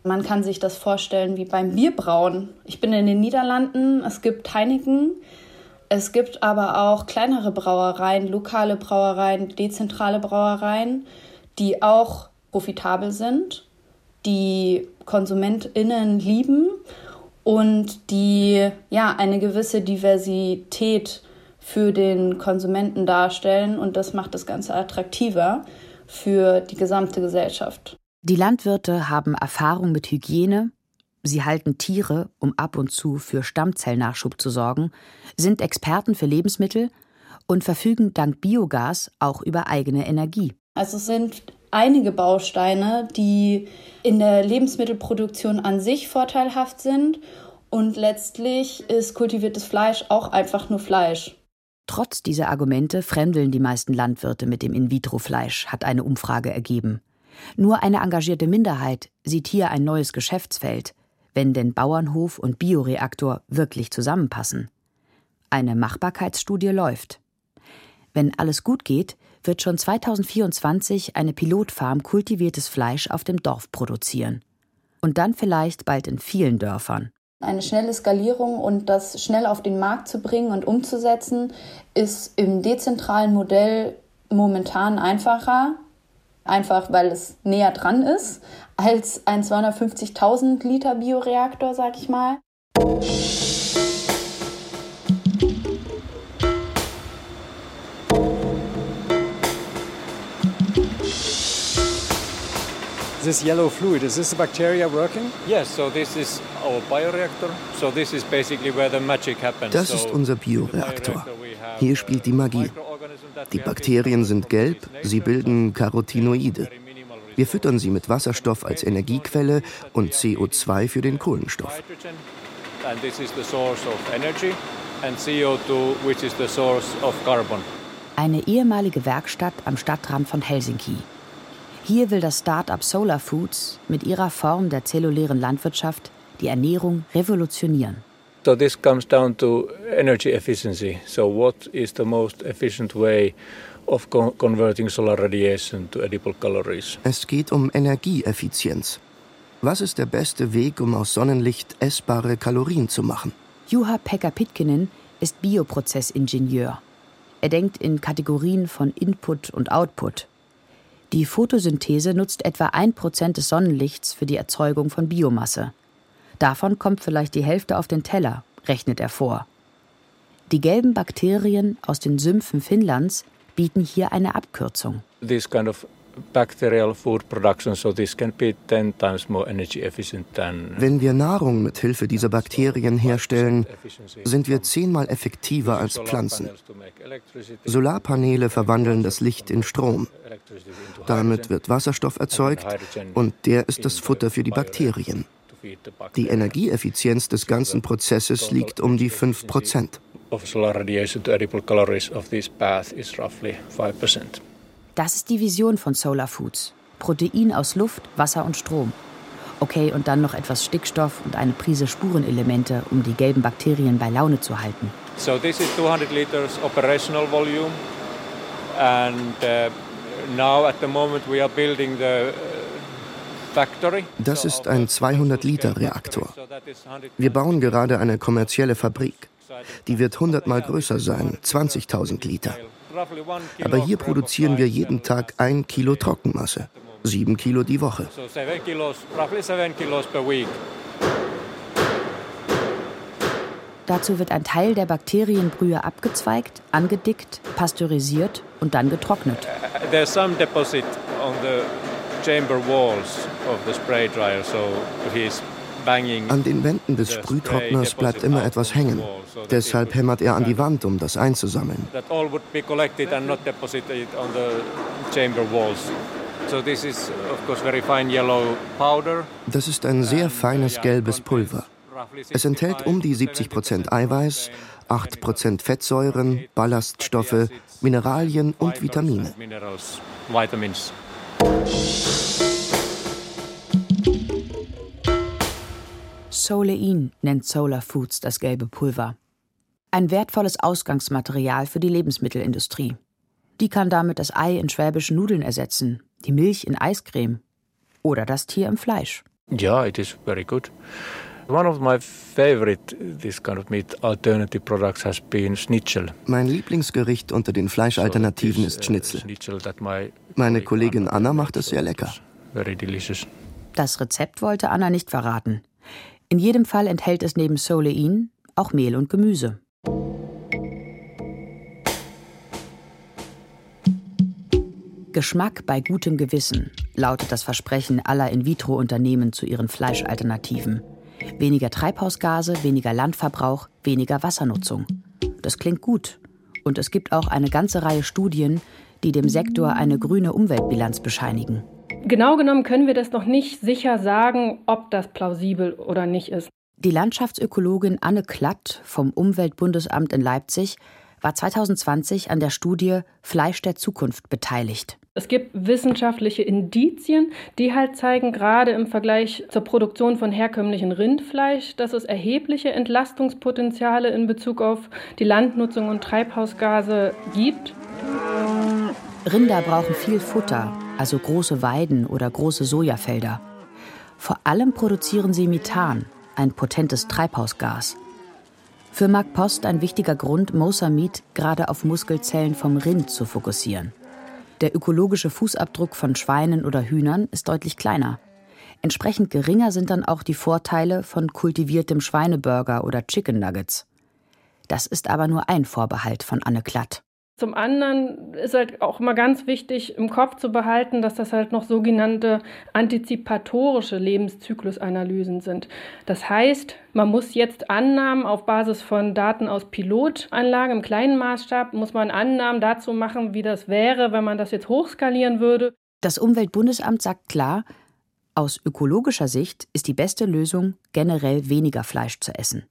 Man 0.03 0.25
kann 0.25 0.43
sich 0.43 0.59
das 0.59 0.77
vorstellen 0.77 1.37
wie 1.37 1.45
beim 1.45 1.77
Bierbrauen. 1.77 2.49
Ich 2.65 2.81
bin 2.81 2.93
in 2.93 3.07
den 3.07 3.21
Niederlanden, 3.21 4.03
es 4.03 4.23
gibt 4.23 4.53
Heineken, 4.53 5.13
es 5.89 6.11
gibt 6.11 6.43
aber 6.43 6.81
auch 6.81 7.07
kleinere 7.07 7.53
Brauereien, 7.53 8.27
lokale 8.27 8.75
Brauereien, 8.75 9.51
dezentrale 9.51 10.19
Brauereien, 10.19 11.07
die 11.61 11.81
auch 11.81 12.29
profitabel 12.51 13.13
sind, 13.13 13.66
die 14.27 14.89
KonsumentInnen 15.05 16.19
lieben 16.19 16.69
und 17.45 18.11
die 18.11 18.71
ja 18.91 19.15
eine 19.17 19.39
gewisse 19.39 19.81
Diversität 19.81 21.23
für 21.61 21.93
den 21.93 22.39
Konsumenten 22.39 23.07
darstellen 23.07 23.79
und 23.79 23.97
das 23.97 24.13
macht 24.13 24.35
das 24.35 24.47
Ganze 24.47 24.75
attraktiver 24.75 25.65
für 26.07 26.61
die 26.61 26.77
gesamte 26.77 27.21
Gesellschaft. 27.21 27.97
Die 28.23 28.37
Landwirte 28.37 29.09
haben 29.09 29.35
Erfahrung 29.35 29.93
mit 29.93 30.11
Hygiene, 30.11 30.73
sie 31.23 31.45
halten 31.45 31.79
Tiere, 31.79 32.29
um 32.39 32.55
ab 32.57 32.77
und 32.77 32.91
zu 32.91 33.19
für 33.19 33.43
Stammzellnachschub 33.43 34.41
zu 34.41 34.51
sorgen, 34.51 34.91
sind 35.37 35.61
Experten 35.61 36.15
für 36.15 36.27
Lebensmittel 36.27 36.91
und 37.47 37.63
verfügen 37.63 38.13
dank 38.13 38.41
Biogas 38.41 39.13
auch 39.21 39.43
über 39.43 39.69
eigene 39.69 40.07
Energie. 40.07 40.55
Also 40.75 40.99
sind 40.99 41.43
einige 41.77 42.11
Bausteine, 42.11 43.07
die 43.15 43.69
in 44.03 44.19
der 44.19 44.43
Lebensmittelproduktion 44.43 45.61
an 45.61 45.79
sich 45.79 46.09
vorteilhaft 46.09 46.81
sind 46.81 47.21
und 47.69 47.97
letztlich 47.97 48.89
ist 48.89 49.13
kultiviertes 49.13 49.65
Fleisch 49.65 50.07
auch 50.09 50.33
einfach 50.33 50.71
nur 50.71 50.79
Fleisch. 50.79 51.37
Trotz 51.87 52.23
dieser 52.23 52.49
Argumente 52.49 53.03
fremdeln 53.03 53.51
die 53.51 53.61
meisten 53.61 53.93
Landwirte 53.93 54.47
mit 54.47 54.63
dem 54.63 54.73
In-vitro-Fleisch, 54.73 55.67
hat 55.67 55.85
eine 55.85 56.03
Umfrage 56.03 56.51
ergeben. 56.51 57.03
Nur 57.57 57.83
eine 57.83 57.99
engagierte 57.99 58.47
Minderheit 58.47 59.11
sieht 59.23 59.47
hier 59.47 59.71
ein 59.71 59.85
neues 59.85 60.15
Geschäftsfeld, 60.15 60.95
wenn 61.35 61.53
denn 61.53 61.75
Bauernhof 61.75 62.39
und 62.39 62.59
Bioreaktor 62.59 63.43
wirklich 63.49 63.91
zusammenpassen. 63.91 64.71
Eine 65.51 65.77
Machbarkeitsstudie 65.77 66.69
läuft. 66.69 67.21
Wenn 68.15 68.37
alles 68.39 68.65
gut 68.65 68.87
geht, 68.87 69.19
wird 69.47 69.63
schon 69.63 69.79
2024 69.79 71.17
eine 71.17 71.33
Pilotfarm 71.33 72.03
kultiviertes 72.03 72.69
Fleisch 72.69 73.11
auf 73.11 73.25
dem 73.25 73.43
Dorf 73.43 73.71
produzieren. 73.73 74.43
Und 75.01 75.19
dann 75.19 75.35
vielleicht 75.35 75.85
bald 75.85 76.07
in 76.07 76.19
vielen 76.19 76.59
Dörfern. 76.59 77.11
Eine 77.41 77.63
schnelle 77.63 77.93
Skalierung 77.93 78.59
und 78.59 78.89
das 78.89 79.23
schnell 79.23 79.47
auf 79.47 79.63
den 79.63 79.79
Markt 79.79 80.09
zu 80.09 80.21
bringen 80.21 80.51
und 80.51 80.67
umzusetzen, 80.67 81.53
ist 81.95 82.33
im 82.37 82.63
dezentralen 82.63 83.35
Modell 83.35 83.95
momentan 84.31 84.99
einfacher, 84.99 85.75
einfach 86.45 86.91
weil 86.93 87.09
es 87.09 87.37
näher 87.45 87.73
dran 87.73 88.03
ist, 88.03 88.43
als 88.77 89.27
ein 89.27 89.43
250.000 89.43 90.67
Liter 90.67 90.95
Bioreaktor, 90.95 91.75
sag 91.75 91.97
ich 91.97 92.09
mal. 92.09 92.39
This 103.27 103.43
yellow 103.43 103.69
fluid, 103.69 104.05
is 104.05 104.15
this 104.15 104.31
the 104.31 104.37
bacteria 104.37 104.89
working? 104.89 105.33
Yes, 105.49 105.67
so 105.67 105.91
this 105.91 106.17
is 106.17 106.41
our 106.65 106.81
bioreactor. 106.89 107.51
So 107.75 107.91
this 107.91 108.13
is 108.13 108.23
basically 108.23 108.71
where 108.71 108.89
the 108.89 109.01
magic 109.01 109.39
happens. 109.43 109.73
Das 109.73 109.91
ist 109.91 110.09
unser 110.13 110.37
Bioreaktor. 110.37 111.27
Hier 111.81 111.97
spielt 111.97 112.25
die 112.25 112.33
Magie. 112.33 112.71
Die 113.53 113.59
Bakterien 113.59 114.25
sind 114.25 114.49
gelb, 114.49 114.89
sie 115.03 115.19
bilden 115.19 115.75
Carotinoide. 115.75 116.69
Wir 117.35 117.49
füttern 117.49 117.81
sie 117.81 117.91
mit 117.91 118.09
Wasserstoff 118.09 118.65
als 118.65 118.85
Energiequelle 118.85 119.63
und 119.93 120.13
CO2 120.13 120.87
für 120.87 121.01
den 121.01 121.19
Kohlenstoff. 121.19 121.83
Eine 128.15 128.47
ehemalige 128.47 129.05
Werkstatt 129.05 129.55
am 129.65 129.77
Stadtrand 129.77 130.29
von 130.29 130.43
Helsinki. 130.43 130.97
Hier 131.89 132.11
will 132.11 132.19
das 132.19 132.41
Start-up 132.41 132.83
Solar 132.83 133.21
Foods 133.21 133.79
mit 133.87 134.03
ihrer 134.03 134.29
Form 134.29 134.71
der 134.71 134.85
zellulären 134.85 135.39
Landwirtschaft 135.39 136.11
die 136.41 136.49
Ernährung 136.49 137.05
revolutionieren. 137.15 137.99
So 138.45 138.57
this 138.57 138.77
comes 138.83 139.07
down 139.07 139.37
to 139.37 139.69
energy 139.97 140.33
efficiency. 140.33 140.99
So 141.07 141.33
what 141.33 141.69
is 141.69 141.95
the 141.97 142.05
most 142.05 142.43
efficient 142.43 142.97
way 142.97 143.35
of 143.87 144.11
converting 144.11 144.89
solar 144.89 145.17
radiation 145.17 145.89
to 145.93 146.01
edible 146.01 146.35
calories? 146.41 146.99
Es 147.05 147.25
geht 147.25 147.53
um 147.53 147.71
Energieeffizienz. 147.73 148.99
Was 149.63 149.81
ist 149.81 149.99
der 149.99 150.07
beste 150.07 150.53
Weg, 150.53 150.81
um 150.81 150.93
aus 150.93 151.15
Sonnenlicht 151.15 151.77
essbare 151.79 152.37
Kalorien 152.37 152.89
zu 152.89 153.05
machen? 153.05 153.31
Juha 153.69 153.99
Pekka 154.03 154.33
Pitkinen 154.33 154.91
ist 155.21 155.41
Bioprozessingenieur. 155.41 156.83
Er 157.41 157.49
denkt 157.49 157.79
in 157.79 158.01
Kategorien 158.01 158.67
von 158.67 158.91
Input 158.91 159.51
und 159.51 159.71
Output. 159.71 160.27
Die 161.17 161.25
Photosynthese 161.25 162.13
nutzt 162.13 162.45
etwa 162.45 162.67
ein 162.67 162.93
Prozent 162.93 163.39
des 163.39 163.49
Sonnenlichts 163.49 164.13
für 164.13 164.27
die 164.27 164.37
Erzeugung 164.37 164.91
von 164.91 165.09
Biomasse. 165.09 165.73
Davon 166.39 166.79
kommt 166.79 167.03
vielleicht 167.03 167.35
die 167.35 167.43
Hälfte 167.43 167.79
auf 167.79 167.89
den 167.89 168.03
Teller, 168.03 168.45
rechnet 168.67 169.01
er 169.01 169.09
vor. 169.09 169.47
Die 170.53 170.61
gelben 170.61 170.93
Bakterien 170.93 171.79
aus 171.81 172.01
den 172.01 172.19
Sümpfen 172.19 172.61
Finnlands 172.61 173.25
bieten 173.55 173.81
hier 173.81 174.13
eine 174.13 174.35
Abkürzung. 174.35 175.03
This 175.27 175.49
kind 175.49 175.71
of 175.71 175.87
bacterial 176.33 176.95
food 176.95 177.29
production, 177.29 177.75
so 177.75 177.93
this 177.93 178.17
can 178.17 178.33
be 178.37 178.55
10 178.69 178.99
times 178.99 179.29
more 179.29 179.49
energy 179.49 179.83
efficient 179.83 180.27
than 180.35 180.75
Wenn 180.79 181.01
wir 181.01 181.13
Nahrung 181.13 181.63
mit 181.63 181.79
Hilfe 181.79 182.09
dieser 182.09 182.29
Bakterien 182.29 182.99
herstellen, 182.99 183.67
sind 184.25 184.49
wir 184.49 184.63
zehnmal 184.63 185.09
effektiver 185.09 185.79
als 185.79 185.99
Pflanzen. 185.99 186.51
Solarpaneele 187.65 188.51
verwandeln 188.51 189.03
das 189.03 189.21
Licht 189.21 189.51
in 189.51 189.63
Strom. 189.63 190.09
Damit 191.07 191.51
wird 191.51 191.69
Wasserstoff 191.69 192.19
erzeugt 192.19 192.67
und 193.15 193.35
der 193.45 193.69
ist 193.69 193.85
das 193.85 193.99
Futter 193.99 194.31
für 194.31 194.43
die 194.43 194.51
Bakterien. 194.51 195.25
Die 196.17 196.29
Energieeffizienz 196.29 197.29
des 197.29 197.47
ganzen 197.47 197.83
Prozesses 197.83 198.51
liegt 198.51 198.81
um 198.81 198.97
die 198.97 199.11
5 199.11 199.47
Prozent. 199.47 200.01
Das 204.97 205.15
ist 205.15 205.29
die 205.29 205.41
Vision 205.41 205.77
von 205.77 205.93
Solar 205.93 206.27
Foods. 206.27 206.73
Protein 206.99 207.53
aus 207.53 207.75
Luft, 207.75 208.01
Wasser 208.17 208.47
und 208.47 208.57
Strom. 208.57 208.95
Okay, 209.61 209.93
und 209.93 210.09
dann 210.09 210.23
noch 210.23 210.33
etwas 210.33 210.65
Stickstoff 210.65 211.21
und 211.23 211.37
eine 211.37 211.53
Prise 211.53 211.87
Spurenelemente, 211.87 212.83
um 212.91 213.03
die 213.03 213.13
gelben 213.13 213.43
Bakterien 213.43 213.99
bei 213.99 214.09
Laune 214.09 214.41
zu 214.41 214.59
halten. 214.63 214.91
So 215.19 215.37
this 215.37 215.61
is 215.61 215.69
200 215.77 216.11
liters 216.11 216.59
operational 216.65 217.31
volume 217.31 217.71
and 218.79 219.35
uh, 219.43 219.71
now 220.35 220.65
at 220.65 220.77
the 220.81 220.87
moment 220.87 221.23
we 221.31 221.43
are 221.43 221.51
building 221.51 221.99
the 221.99 222.31
uh, 222.31 222.67
das 224.19 224.45
ist 224.45 224.69
ein 224.69 224.87
200-Liter-Reaktor. 224.87 226.29
Wir 227.17 227.33
bauen 227.33 227.59
gerade 227.59 227.99
eine 227.99 228.19
kommerzielle 228.19 228.75
Fabrik. 228.75 229.31
Die 229.87 229.99
wird 229.99 230.15
100 230.17 230.47
mal 230.47 230.61
größer 230.61 230.99
sein, 230.99 231.39
20.000 231.43 232.27
Liter. 232.27 232.55
Aber 232.97 233.77
hier 233.85 233.97
produzieren 233.97 234.59
wir 234.59 234.69
jeden 234.69 235.03
Tag 235.03 235.35
ein 235.39 235.67
Kilo 235.67 235.97
Trockenmasse, 235.97 236.69
sieben 237.03 237.37
Kilo 237.37 237.63
die 237.63 237.81
Woche. 237.81 238.09
Dazu 243.87 244.19
wird 244.19 244.33
ein 244.33 244.43
Teil 244.43 244.75
der 244.75 244.87
Bakterienbrühe 244.87 245.85
abgezweigt, 245.85 246.61
angedickt, 246.73 247.41
pasteurisiert 247.55 248.43
und 248.61 248.75
dann 248.75 248.91
getrocknet. 248.91 249.47
Uh, 249.47 249.91
there's 249.93 250.13
some 250.13 250.35
deposit 250.35 250.85
on 251.23 251.35
the 251.41 251.63
chamber 252.25 252.59
walls 252.67 253.29
of 253.49 253.61
the 253.65 253.73
spray 253.73 254.09
dryer, 254.09 254.43
so 254.43 254.59
he's 255.15 255.41
an 255.87 256.45
den 256.45 256.65
Wänden 256.65 256.97
des 256.97 257.13
Sprühtrockners 257.13 257.95
bleibt 257.95 258.25
immer 258.25 258.45
etwas 258.45 258.75
hängen. 258.75 259.03
Deshalb 259.51 259.95
hämmert 259.95 260.21
er 260.23 260.35
an 260.35 260.45
die 260.45 260.59
Wand, 260.59 260.85
um 260.85 260.99
das 260.99 261.17
einzusammeln. 261.17 261.87
Das 269.47 269.69
ist 269.69 269.87
ein 269.87 270.05
sehr 270.05 270.31
feines 270.31 270.81
gelbes 270.81 271.21
Pulver. 271.21 271.67
Es 272.31 272.45
enthält 272.45 272.87
um 272.87 273.01
die 273.01 273.15
70 273.15 273.49
Prozent 273.49 273.93
Eiweiß, 273.93 274.51
8 274.89 275.21
Prozent 275.21 275.63
Fettsäuren, 275.63 276.45
Ballaststoffe, 276.55 277.49
Mineralien 277.81 278.55
und 278.59 278.83
Vitamine. 278.83 279.35
Solein 286.47 287.11
nennt 287.23 287.45
Solar 287.45 287.83
Foods 287.83 288.21
das 288.21 288.39
gelbe 288.39 288.69
Pulver. 288.69 289.17
Ein 289.91 290.13
wertvolles 290.13 290.61
Ausgangsmaterial 290.61 291.67
für 291.67 291.81
die 291.81 291.89
Lebensmittelindustrie. 291.89 292.97
Die 293.61 293.69
kann 293.69 293.91
damit 293.91 294.21
das 294.21 294.33
Ei 294.33 294.57
in 294.57 294.69
schwäbischen 294.69 295.17
Nudeln 295.17 295.43
ersetzen, 295.43 296.05
die 296.25 296.31
Milch 296.31 296.63
in 296.63 296.77
Eiscreme 296.79 297.41
oder 298.03 298.25
das 298.25 298.47
Tier 298.47 298.69
im 298.69 298.77
Fleisch. 298.77 299.25
Yeah, 299.51 299.87
it 299.87 299.99
is 299.99 300.17
very 300.25 300.45
good. 300.45 300.71
One 301.49 301.69
of 301.69 301.81
my 301.81 301.99
favorite 301.99 302.97
this 303.21 303.43
kind 303.43 303.59
of 303.59 303.69
meat 303.69 304.05
alternative 304.05 304.65
products 304.65 305.05
has 305.05 305.21
been 305.21 305.57
Schnitzel. 305.57 306.13
Mein 306.27 306.47
Lieblingsgericht 306.47 307.33
unter 307.33 307.53
den 307.53 307.69
Fleischalternativen 307.69 308.65
ist 308.65 308.85
Schnitzel. 308.85 309.21
Meine 310.37 310.63
Kollegin 310.63 311.09
Anna 311.09 311.33
macht 311.33 311.57
es 311.57 311.67
sehr 311.67 311.83
lecker. 311.83 312.13
Very 312.53 312.77
delicious. 312.77 313.27
Das 313.75 314.01
Rezept 314.01 314.43
wollte 314.43 314.71
Anna 314.71 314.91
nicht 314.91 315.11
verraten. 315.11 315.63
In 316.29 316.39
jedem 316.39 316.65
Fall 316.65 316.87
enthält 316.89 317.23
es 317.23 317.37
neben 317.37 317.57
Solein 317.57 318.31
auch 318.57 318.73
Mehl 318.73 318.97
und 318.97 319.09
Gemüse. 319.09 319.61
Geschmack 325.13 325.65
bei 325.67 325.81
gutem 325.81 326.17
Gewissen 326.17 326.73
lautet 326.95 327.33
das 327.33 327.43
Versprechen 327.43 328.05
aller 328.05 328.31
In-vitro-Unternehmen 328.31 329.33
zu 329.33 329.47
ihren 329.47 329.69
Fleischalternativen. 329.69 330.83
Weniger 331.39 331.71
Treibhausgase, 331.71 332.63
weniger 332.63 332.93
Landverbrauch, 332.93 333.69
weniger 333.83 334.23
Wassernutzung. 334.23 334.85
Das 335.41 335.59
klingt 335.59 335.81
gut. 335.81 336.19
Und 336.65 336.77
es 336.77 336.91
gibt 336.91 337.13
auch 337.13 337.29
eine 337.29 337.49
ganze 337.49 337.83
Reihe 337.83 338.03
Studien, 338.03 338.61
die 339.05 339.13
dem 339.13 339.29
Sektor 339.29 339.73
eine 339.73 339.99
grüne 339.99 340.33
Umweltbilanz 340.33 341.01
bescheinigen. 341.01 341.63
Genau 342.09 342.37
genommen 342.37 342.63
können 342.63 342.87
wir 342.87 342.95
das 342.95 343.11
noch 343.11 343.25
nicht 343.25 343.61
sicher 343.61 343.99
sagen, 343.99 344.61
ob 344.67 344.93
das 344.93 345.09
plausibel 345.09 345.73
oder 345.73 346.07
nicht 346.07 346.31
ist. 346.31 346.49
Die 346.77 346.93
Landschaftsökologin 346.93 347.99
Anne 348.01 348.23
Klatt 348.23 348.81
vom 348.85 349.11
Umweltbundesamt 349.11 350.13
in 350.13 350.21
Leipzig 350.21 350.77
war 351.21 351.35
2020 351.35 352.31
an 352.31 352.39
der 352.39 352.51
Studie 352.51 353.01
Fleisch 353.23 353.61
der 353.61 353.75
Zukunft 353.75 354.29
beteiligt. 354.29 354.99
Es 355.15 355.27
gibt 355.27 355.51
wissenschaftliche 355.55 356.43
Indizien, 356.43 357.33
die 357.59 357.75
halt 357.75 357.97
zeigen, 357.97 358.31
gerade 358.31 358.71
im 358.71 358.87
Vergleich 358.87 359.43
zur 359.49 359.65
Produktion 359.65 360.17
von 360.17 360.31
herkömmlichen 360.31 360.93
Rindfleisch, 360.93 361.75
dass 361.75 361.93
es 361.93 362.05
erhebliche 362.05 362.71
Entlastungspotenziale 362.71 364.11
in 364.11 364.29
Bezug 364.29 364.61
auf 364.61 364.91
die 365.19 365.25
Landnutzung 365.25 365.89
und 365.89 366.05
Treibhausgase 366.05 367.15
gibt. 367.35 367.75
Rinder 369.33 369.61
brauchen 369.63 369.95
viel 369.95 370.21
Futter, 370.21 370.73
also 370.99 371.19
große 371.19 371.63
Weiden 371.63 372.07
oder 372.07 372.31
große 372.31 372.65
Sojafelder. 372.65 373.41
Vor 374.19 374.39
allem 374.45 374.73
produzieren 374.73 375.33
sie 375.33 375.49
Methan, 375.49 376.07
ein 376.35 376.53
potentes 376.53 377.09
Treibhausgas. 377.09 377.97
Für 378.93 379.09
Mark 379.09 379.35
Post 379.35 379.67
ein 379.67 379.83
wichtiger 379.83 380.15
Grund, 380.15 380.55
Mosamid 380.55 381.23
gerade 381.35 381.69
auf 381.69 381.85
Muskelzellen 381.85 382.55
vom 382.55 382.79
Rind 382.79 383.11
zu 383.11 383.27
fokussieren. 383.27 383.93
Der 384.63 384.75
ökologische 384.75 385.29
Fußabdruck 385.29 385.95
von 385.95 386.17
Schweinen 386.17 386.65
oder 386.65 386.83
Hühnern 386.83 387.29
ist 387.31 387.49
deutlich 387.49 387.77
kleiner. 387.77 388.19
Entsprechend 388.81 389.31
geringer 389.31 389.71
sind 389.71 389.91
dann 389.91 390.05
auch 390.05 390.23
die 390.23 390.35
Vorteile 390.35 391.03
von 391.03 391.33
kultiviertem 391.33 392.01
Schweineburger 392.01 392.85
oder 392.85 393.07
Chicken 393.07 393.39
Nuggets. 393.39 393.87
Das 394.69 394.87
ist 394.87 395.11
aber 395.11 395.29
nur 395.29 395.49
ein 395.49 395.65
Vorbehalt 395.65 396.23
von 396.23 396.43
Anne 396.43 396.63
Klatt. 396.63 397.03
Zum 397.39 397.53
anderen 397.53 398.33
ist 398.33 398.55
halt 398.55 398.81
auch 398.81 398.99
immer 398.99 399.13
ganz 399.13 399.47
wichtig 399.47 399.99
im 399.99 400.09
Kopf 400.09 400.37
zu 400.37 400.51
behalten, 400.51 401.03
dass 401.03 401.17
das 401.17 401.35
halt 401.35 401.53
noch 401.53 401.65
sogenannte 401.65 402.41
antizipatorische 402.73 403.99
Lebenszyklusanalysen 403.99 405.43
sind. 405.43 405.69
Das 406.07 406.31
heißt, 406.31 406.77
man 406.95 407.11
muss 407.11 407.35
jetzt 407.35 407.69
Annahmen 407.69 408.25
auf 408.25 408.47
Basis 408.47 408.81
von 408.81 409.15
Daten 409.15 409.49
aus 409.49 409.67
Pilotanlagen 409.67 410.77
im 410.77 410.83
kleinen 410.83 411.19
Maßstab, 411.19 411.75
muss 411.75 411.93
man 411.93 412.11
Annahmen 412.11 412.63
dazu 412.63 412.95
machen, 412.95 413.35
wie 413.35 413.43
das 413.43 413.69
wäre, 413.69 414.13
wenn 414.13 414.25
man 414.25 414.39
das 414.39 414.51
jetzt 414.51 414.71
hochskalieren 414.71 415.39
würde. 415.39 415.75
Das 416.01 416.17
Umweltbundesamt 416.17 417.03
sagt 417.03 417.29
klar, 417.29 417.67
aus 418.35 418.59
ökologischer 418.65 419.29
Sicht 419.29 419.69
ist 419.75 419.89
die 419.89 419.95
beste 419.95 420.25
Lösung, 420.25 420.79
generell 420.95 421.51
weniger 421.51 421.85
Fleisch 421.85 422.19
zu 422.19 422.33
essen. 422.35 422.65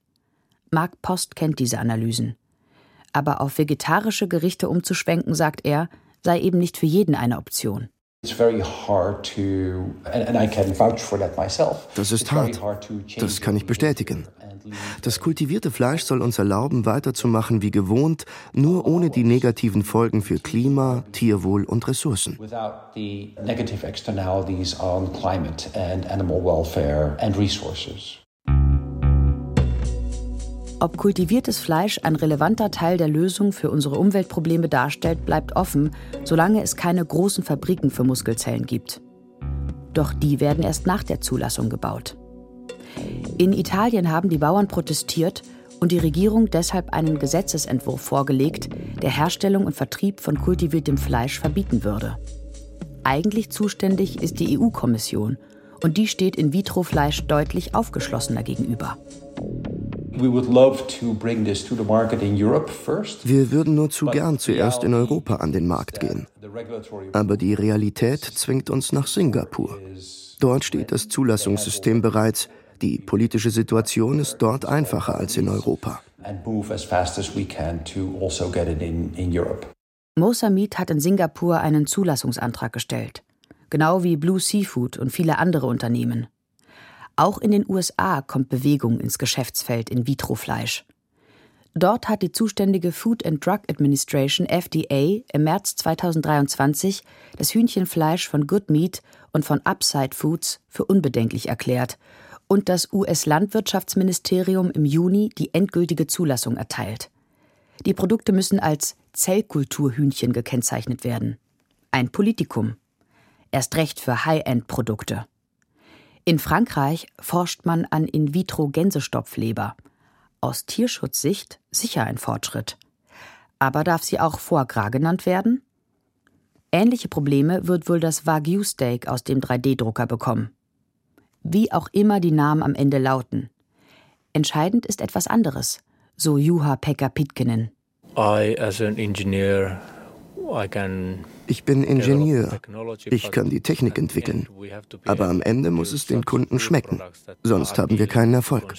Mark 0.71 1.03
Post 1.03 1.35
kennt 1.35 1.59
diese 1.59 1.77
Analysen. 1.77 2.35
Aber 3.15 3.39
auf 3.39 3.57
vegetarische 3.57 4.27
Gerichte 4.27 4.67
umzuschwenken, 4.67 5.35
sagt 5.35 5.61
er, 5.63 5.87
sei 6.21 6.41
eben 6.41 6.59
nicht 6.59 6.75
für 6.75 6.85
jeden 6.85 7.15
eine 7.15 7.37
Option. 7.37 7.87
Das 11.95 12.11
ist 12.11 12.31
hart. 12.31 12.59
Das 13.17 13.39
kann 13.39 13.55
ich 13.55 13.65
bestätigen. 13.65 14.27
Das 15.01 15.19
kultivierte 15.21 15.71
Fleisch 15.71 16.03
soll 16.03 16.21
uns 16.21 16.39
erlauben, 16.39 16.85
weiterzumachen 16.85 17.61
wie 17.61 17.71
gewohnt, 17.71 18.25
nur 18.51 18.85
ohne 18.85 19.09
die 19.09 19.23
negativen 19.23 19.83
Folgen 19.83 20.21
für 20.21 20.39
Klima, 20.39 21.05
Tierwohl 21.13 21.63
und 21.63 21.87
Ressourcen. 21.87 22.37
Ob 30.81 30.97
kultiviertes 30.97 31.57
Fleisch 31.57 32.01
ein 32.03 32.17
relevanter 32.17 32.69
Teil 32.69 32.97
der 32.97 33.07
Lösung 33.07 33.53
für 33.53 33.71
unsere 33.71 33.97
Umweltprobleme 33.97 34.67
darstellt, 34.67 35.25
bleibt 35.25 35.55
offen, 35.55 35.91
solange 36.25 36.61
es 36.61 36.75
keine 36.75 37.05
großen 37.05 37.43
Fabriken 37.43 37.89
für 37.89 38.03
Muskelzellen 38.03 38.65
gibt. 38.65 39.01
Doch 39.93 40.13
die 40.13 40.41
werden 40.41 40.63
erst 40.63 40.85
nach 40.85 41.03
der 41.03 41.21
Zulassung 41.21 41.69
gebaut. 41.69 42.17
In 43.37 43.53
Italien 43.53 44.11
haben 44.11 44.27
die 44.29 44.37
Bauern 44.37 44.67
protestiert 44.67 45.43
und 45.79 45.93
die 45.93 45.97
Regierung 45.97 46.49
deshalb 46.49 46.93
einen 46.93 47.19
Gesetzesentwurf 47.19 48.01
vorgelegt, 48.01 48.69
der 49.01 49.15
Herstellung 49.15 49.65
und 49.65 49.75
Vertrieb 49.75 50.19
von 50.19 50.39
kultiviertem 50.41 50.97
Fleisch 50.97 51.39
verbieten 51.39 51.85
würde. 51.85 52.17
Eigentlich 53.03 53.49
zuständig 53.49 54.21
ist 54.21 54.39
die 54.39 54.59
EU-Kommission 54.59 55.37
und 55.83 55.97
die 55.97 56.07
steht 56.07 56.35
in 56.35 56.51
Vitro-Fleisch 56.51 57.27
deutlich 57.27 57.75
aufgeschlossener 57.75 58.43
gegenüber. 58.43 58.97
Wir 60.17 60.33
würden 63.51 63.75
nur 63.75 63.89
zu 63.89 64.05
gern 64.07 64.39
zuerst 64.39 64.83
in 64.83 64.93
Europa 64.93 65.35
an 65.35 65.51
den 65.51 65.67
Markt 65.67 65.99
gehen. 65.99 66.27
Aber 67.13 67.37
die 67.37 67.53
Realität 67.53 68.23
zwingt 68.23 68.69
uns 68.69 68.91
nach 68.91 69.07
Singapur. 69.07 69.79
Dort 70.39 70.63
steht 70.63 70.91
das 70.91 71.07
Zulassungssystem 71.07 72.01
bereits. 72.01 72.49
Die 72.81 72.99
politische 72.99 73.51
Situation 73.51 74.19
ist 74.19 74.37
dort 74.39 74.65
einfacher 74.65 75.15
als 75.15 75.37
in 75.37 75.47
Europa. 75.47 76.01
Mosamid 80.17 80.79
hat 80.79 80.89
in 80.89 80.99
Singapur 80.99 81.59
einen 81.59 81.87
Zulassungsantrag 81.87 82.73
gestellt. 82.73 83.23
Genau 83.69 84.03
wie 84.03 84.15
Blue 84.15 84.39
Seafood 84.39 84.97
und 84.97 85.11
viele 85.11 85.37
andere 85.37 85.67
Unternehmen. 85.67 86.27
Auch 87.17 87.37
in 87.37 87.51
den 87.51 87.65
USA 87.67 88.21
kommt 88.21 88.49
Bewegung 88.49 88.99
ins 88.99 89.17
Geschäftsfeld 89.17 89.89
in 89.89 90.05
Vitrofleisch. 90.05 90.85
Dort 91.73 92.07
hat 92.07 92.21
die 92.21 92.31
zuständige 92.31 92.91
Food 92.91 93.25
and 93.25 93.45
Drug 93.45 93.59
Administration 93.69 94.47
FDA 94.47 95.23
im 95.33 95.43
März 95.43 95.75
2023 95.75 97.03
das 97.37 97.53
Hühnchenfleisch 97.53 98.29
von 98.29 98.47
Good 98.47 98.69
Meat 98.69 99.01
und 99.33 99.43
von 99.43 99.59
Upside 99.65 100.15
Foods 100.15 100.61
für 100.69 100.85
unbedenklich 100.85 101.49
erklärt 101.49 101.97
und 102.47 102.69
das 102.69 102.93
US-Landwirtschaftsministerium 102.93 104.71
im 104.71 104.85
Juni 104.85 105.29
die 105.37 105.53
endgültige 105.53 106.07
Zulassung 106.07 106.55
erteilt. 106.55 107.11
Die 107.85 107.93
Produkte 107.93 108.31
müssen 108.31 108.59
als 108.59 108.95
Zellkulturhühnchen 109.11 110.31
gekennzeichnet 110.31 111.03
werden. 111.03 111.37
Ein 111.91 112.09
Politikum. 112.09 112.75
Erst 113.51 113.75
recht 113.75 113.99
für 113.99 114.25
High-End-Produkte. 114.25 115.25
In 116.27 116.39
Frankreich 116.39 117.05
forscht 117.19 117.65
man 117.65 117.85
an 117.85 118.05
In-vitro-Gänsestopfleber. 118.05 119.75
Aus 120.41 120.65
Tierschutzsicht 120.65 121.59
sicher 121.69 122.03
ein 122.03 122.17
Fortschritt. 122.17 122.79
Aber 123.59 123.83
darf 123.83 124.01
sie 124.01 124.19
auch 124.19 124.39
Foie 124.39 124.65
Gras 124.65 124.89
genannt 124.89 125.27
werden? 125.27 125.61
Ähnliche 126.71 127.09
Probleme 127.09 127.67
wird 127.67 127.87
wohl 127.87 127.99
das 127.99 128.25
Wagyu-Steak 128.25 129.07
aus 129.07 129.23
dem 129.23 129.39
3D-Drucker 129.39 130.07
bekommen. 130.07 130.49
Wie 131.43 131.71
auch 131.71 131.89
immer 131.91 132.19
die 132.19 132.31
Namen 132.31 132.63
am 132.63 132.73
Ende 132.73 132.97
lauten. 132.97 133.51
Entscheidend 134.33 134.87
ist 134.87 135.01
etwas 135.01 135.27
anderes, 135.27 135.83
so 136.17 136.39
Juha 136.39 136.75
Pekka 136.75 137.07
Pitkinen. 137.07 137.69
I, 138.17 138.57
as 138.59 138.81
an 138.81 138.97
engineer, 138.97 139.79
ich 141.47 141.63
bin 141.63 141.83
Ingenieur. 141.83 142.59
Ich 143.05 143.31
kann 143.31 143.49
die 143.49 143.61
Technik 143.61 143.97
entwickeln. 143.97 144.47
Aber 145.05 145.29
am 145.29 145.41
Ende 145.41 145.71
muss 145.71 145.93
es 145.93 146.05
den 146.05 146.25
Kunden 146.25 146.59
schmecken. 146.59 147.01
Sonst 147.43 147.77
haben 147.77 147.97
wir 147.97 148.07
keinen 148.07 148.33
Erfolg. 148.33 148.75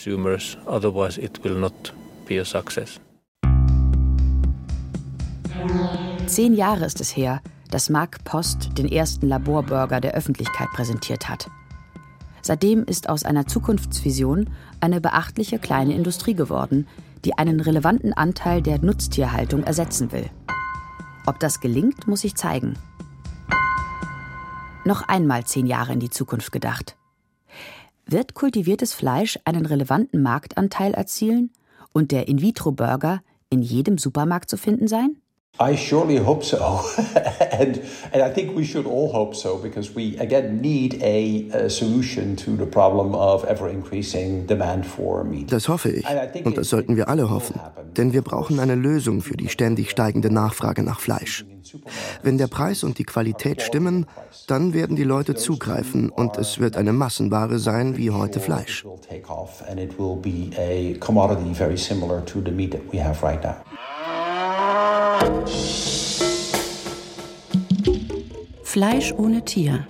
Zehn 6.26 6.55
Jahre 6.55 6.85
ist 6.85 7.00
es 7.00 7.16
her, 7.16 7.40
dass 7.70 7.90
Mark 7.90 8.24
Post 8.24 8.79
den 8.79 8.90
ersten 8.90 9.29
Laborburger 9.29 10.00
der 10.00 10.14
Öffentlichkeit 10.14 10.68
präsentiert 10.72 11.29
hat. 11.29 11.48
Seitdem 12.42 12.85
ist 12.85 13.09
aus 13.09 13.24
einer 13.24 13.46
Zukunftsvision 13.46 14.48
eine 14.81 15.00
beachtliche 15.00 15.59
kleine 15.59 15.94
Industrie 15.94 16.35
geworden, 16.35 16.87
die 17.24 17.37
einen 17.37 17.61
relevanten 17.61 18.12
Anteil 18.12 18.62
der 18.62 18.79
Nutztierhaltung 18.79 19.64
ersetzen 19.64 20.12
will. 20.12 20.31
Ob 21.26 21.40
das 21.40 21.60
gelingt, 21.60 22.06
muss 22.06 22.20
sich 22.20 22.36
zeigen. 22.36 22.78
Noch 24.84 25.02
einmal 25.08 25.44
zehn 25.44 25.66
Jahre 25.66 25.92
in 25.92 25.98
die 25.98 26.10
Zukunft 26.10 26.52
gedacht. 26.52 26.96
Wird 28.06 28.34
kultiviertes 28.34 28.94
Fleisch 28.94 29.36
einen 29.44 29.66
relevanten 29.66 30.22
Marktanteil 30.22 30.94
erzielen 30.94 31.50
und 31.92 32.12
der 32.12 32.28
In-vitro-Burger 32.28 33.20
in 33.50 33.62
jedem 33.62 33.98
Supermarkt 33.98 34.48
zu 34.48 34.56
finden 34.56 34.86
sein? 34.86 35.16
I 35.58 35.74
surely 35.74 36.18
hope 36.18 36.44
so. 36.44 36.80
and, 37.52 37.80
and 38.12 38.22
I 38.22 38.30
think 38.30 38.54
we 38.54 38.64
should 38.64 38.86
all 38.86 39.10
hope 39.10 39.34
so 39.34 39.56
because 39.56 39.94
we, 39.94 40.16
again, 40.18 40.60
need 40.60 41.02
a, 41.02 41.48
a 41.52 41.70
solution 41.70 42.36
to 42.36 42.56
the 42.56 42.66
problem 42.66 43.14
of 43.14 43.44
ever 43.44 43.68
increasing 43.68 44.46
demand 44.46 44.84
for 44.86 45.24
meat. 45.24 45.50
Das 45.50 45.68
hoffe 45.68 45.90
ich. 45.90 46.04
Und 46.44 46.58
das 46.58 46.68
sollten 46.68 46.96
wir 46.96 47.08
alle 47.08 47.30
hoffen. 47.30 47.58
Denn 47.96 48.12
wir 48.12 48.22
brauchen 48.22 48.60
eine 48.60 48.74
Lösung 48.74 49.22
für 49.22 49.36
die 49.36 49.48
ständig 49.48 49.90
steigende 49.90 50.30
Nachfrage 50.30 50.82
nach 50.82 51.00
Fleisch. 51.00 51.46
Wenn 52.22 52.38
der 52.38 52.46
Preis 52.46 52.84
und 52.84 52.98
die 52.98 53.04
Qualität 53.04 53.62
stimmen, 53.62 54.06
dann 54.46 54.74
werden 54.74 54.96
die 54.96 55.04
Leute 55.04 55.34
zugreifen 55.34 56.10
und 56.10 56.36
es 56.36 56.58
wird 56.58 56.76
eine 56.76 56.92
Massenware 56.92 57.58
sein 57.58 57.96
wie 57.96 58.10
heute 58.10 58.40
Fleisch. 58.40 58.84
Fleisch 68.62 69.12
ohne 69.12 69.42
Tier. 69.42 69.87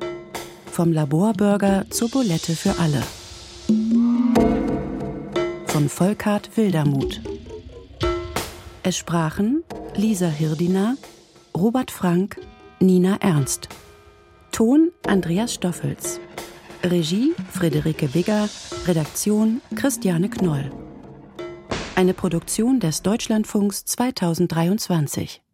Vom 0.70 0.92
Laborburger 0.92 1.86
zur 1.90 2.08
Bulette 2.08 2.54
für 2.54 2.78
alle. 2.78 3.02
Von 5.66 5.88
Volkart 5.88 6.56
Wildermuth. 6.56 7.20
Es 8.84 8.96
sprachen 8.96 9.64
Lisa 9.96 10.28
Hirdiner, 10.28 10.96
Robert 11.56 11.90
Frank, 11.90 12.38
Nina 12.78 13.16
Ernst. 13.20 13.68
Ton 14.52 14.92
Andreas 15.08 15.54
Stoffels. 15.54 16.20
Regie 16.84 17.34
Friederike 17.50 18.06
Bigger. 18.06 18.48
Redaktion 18.86 19.60
Christiane 19.74 20.28
Knoll. 20.28 20.70
Eine 21.96 22.12
Produktion 22.12 22.78
des 22.78 23.00
Deutschlandfunks 23.00 23.86
2023. 23.86 25.45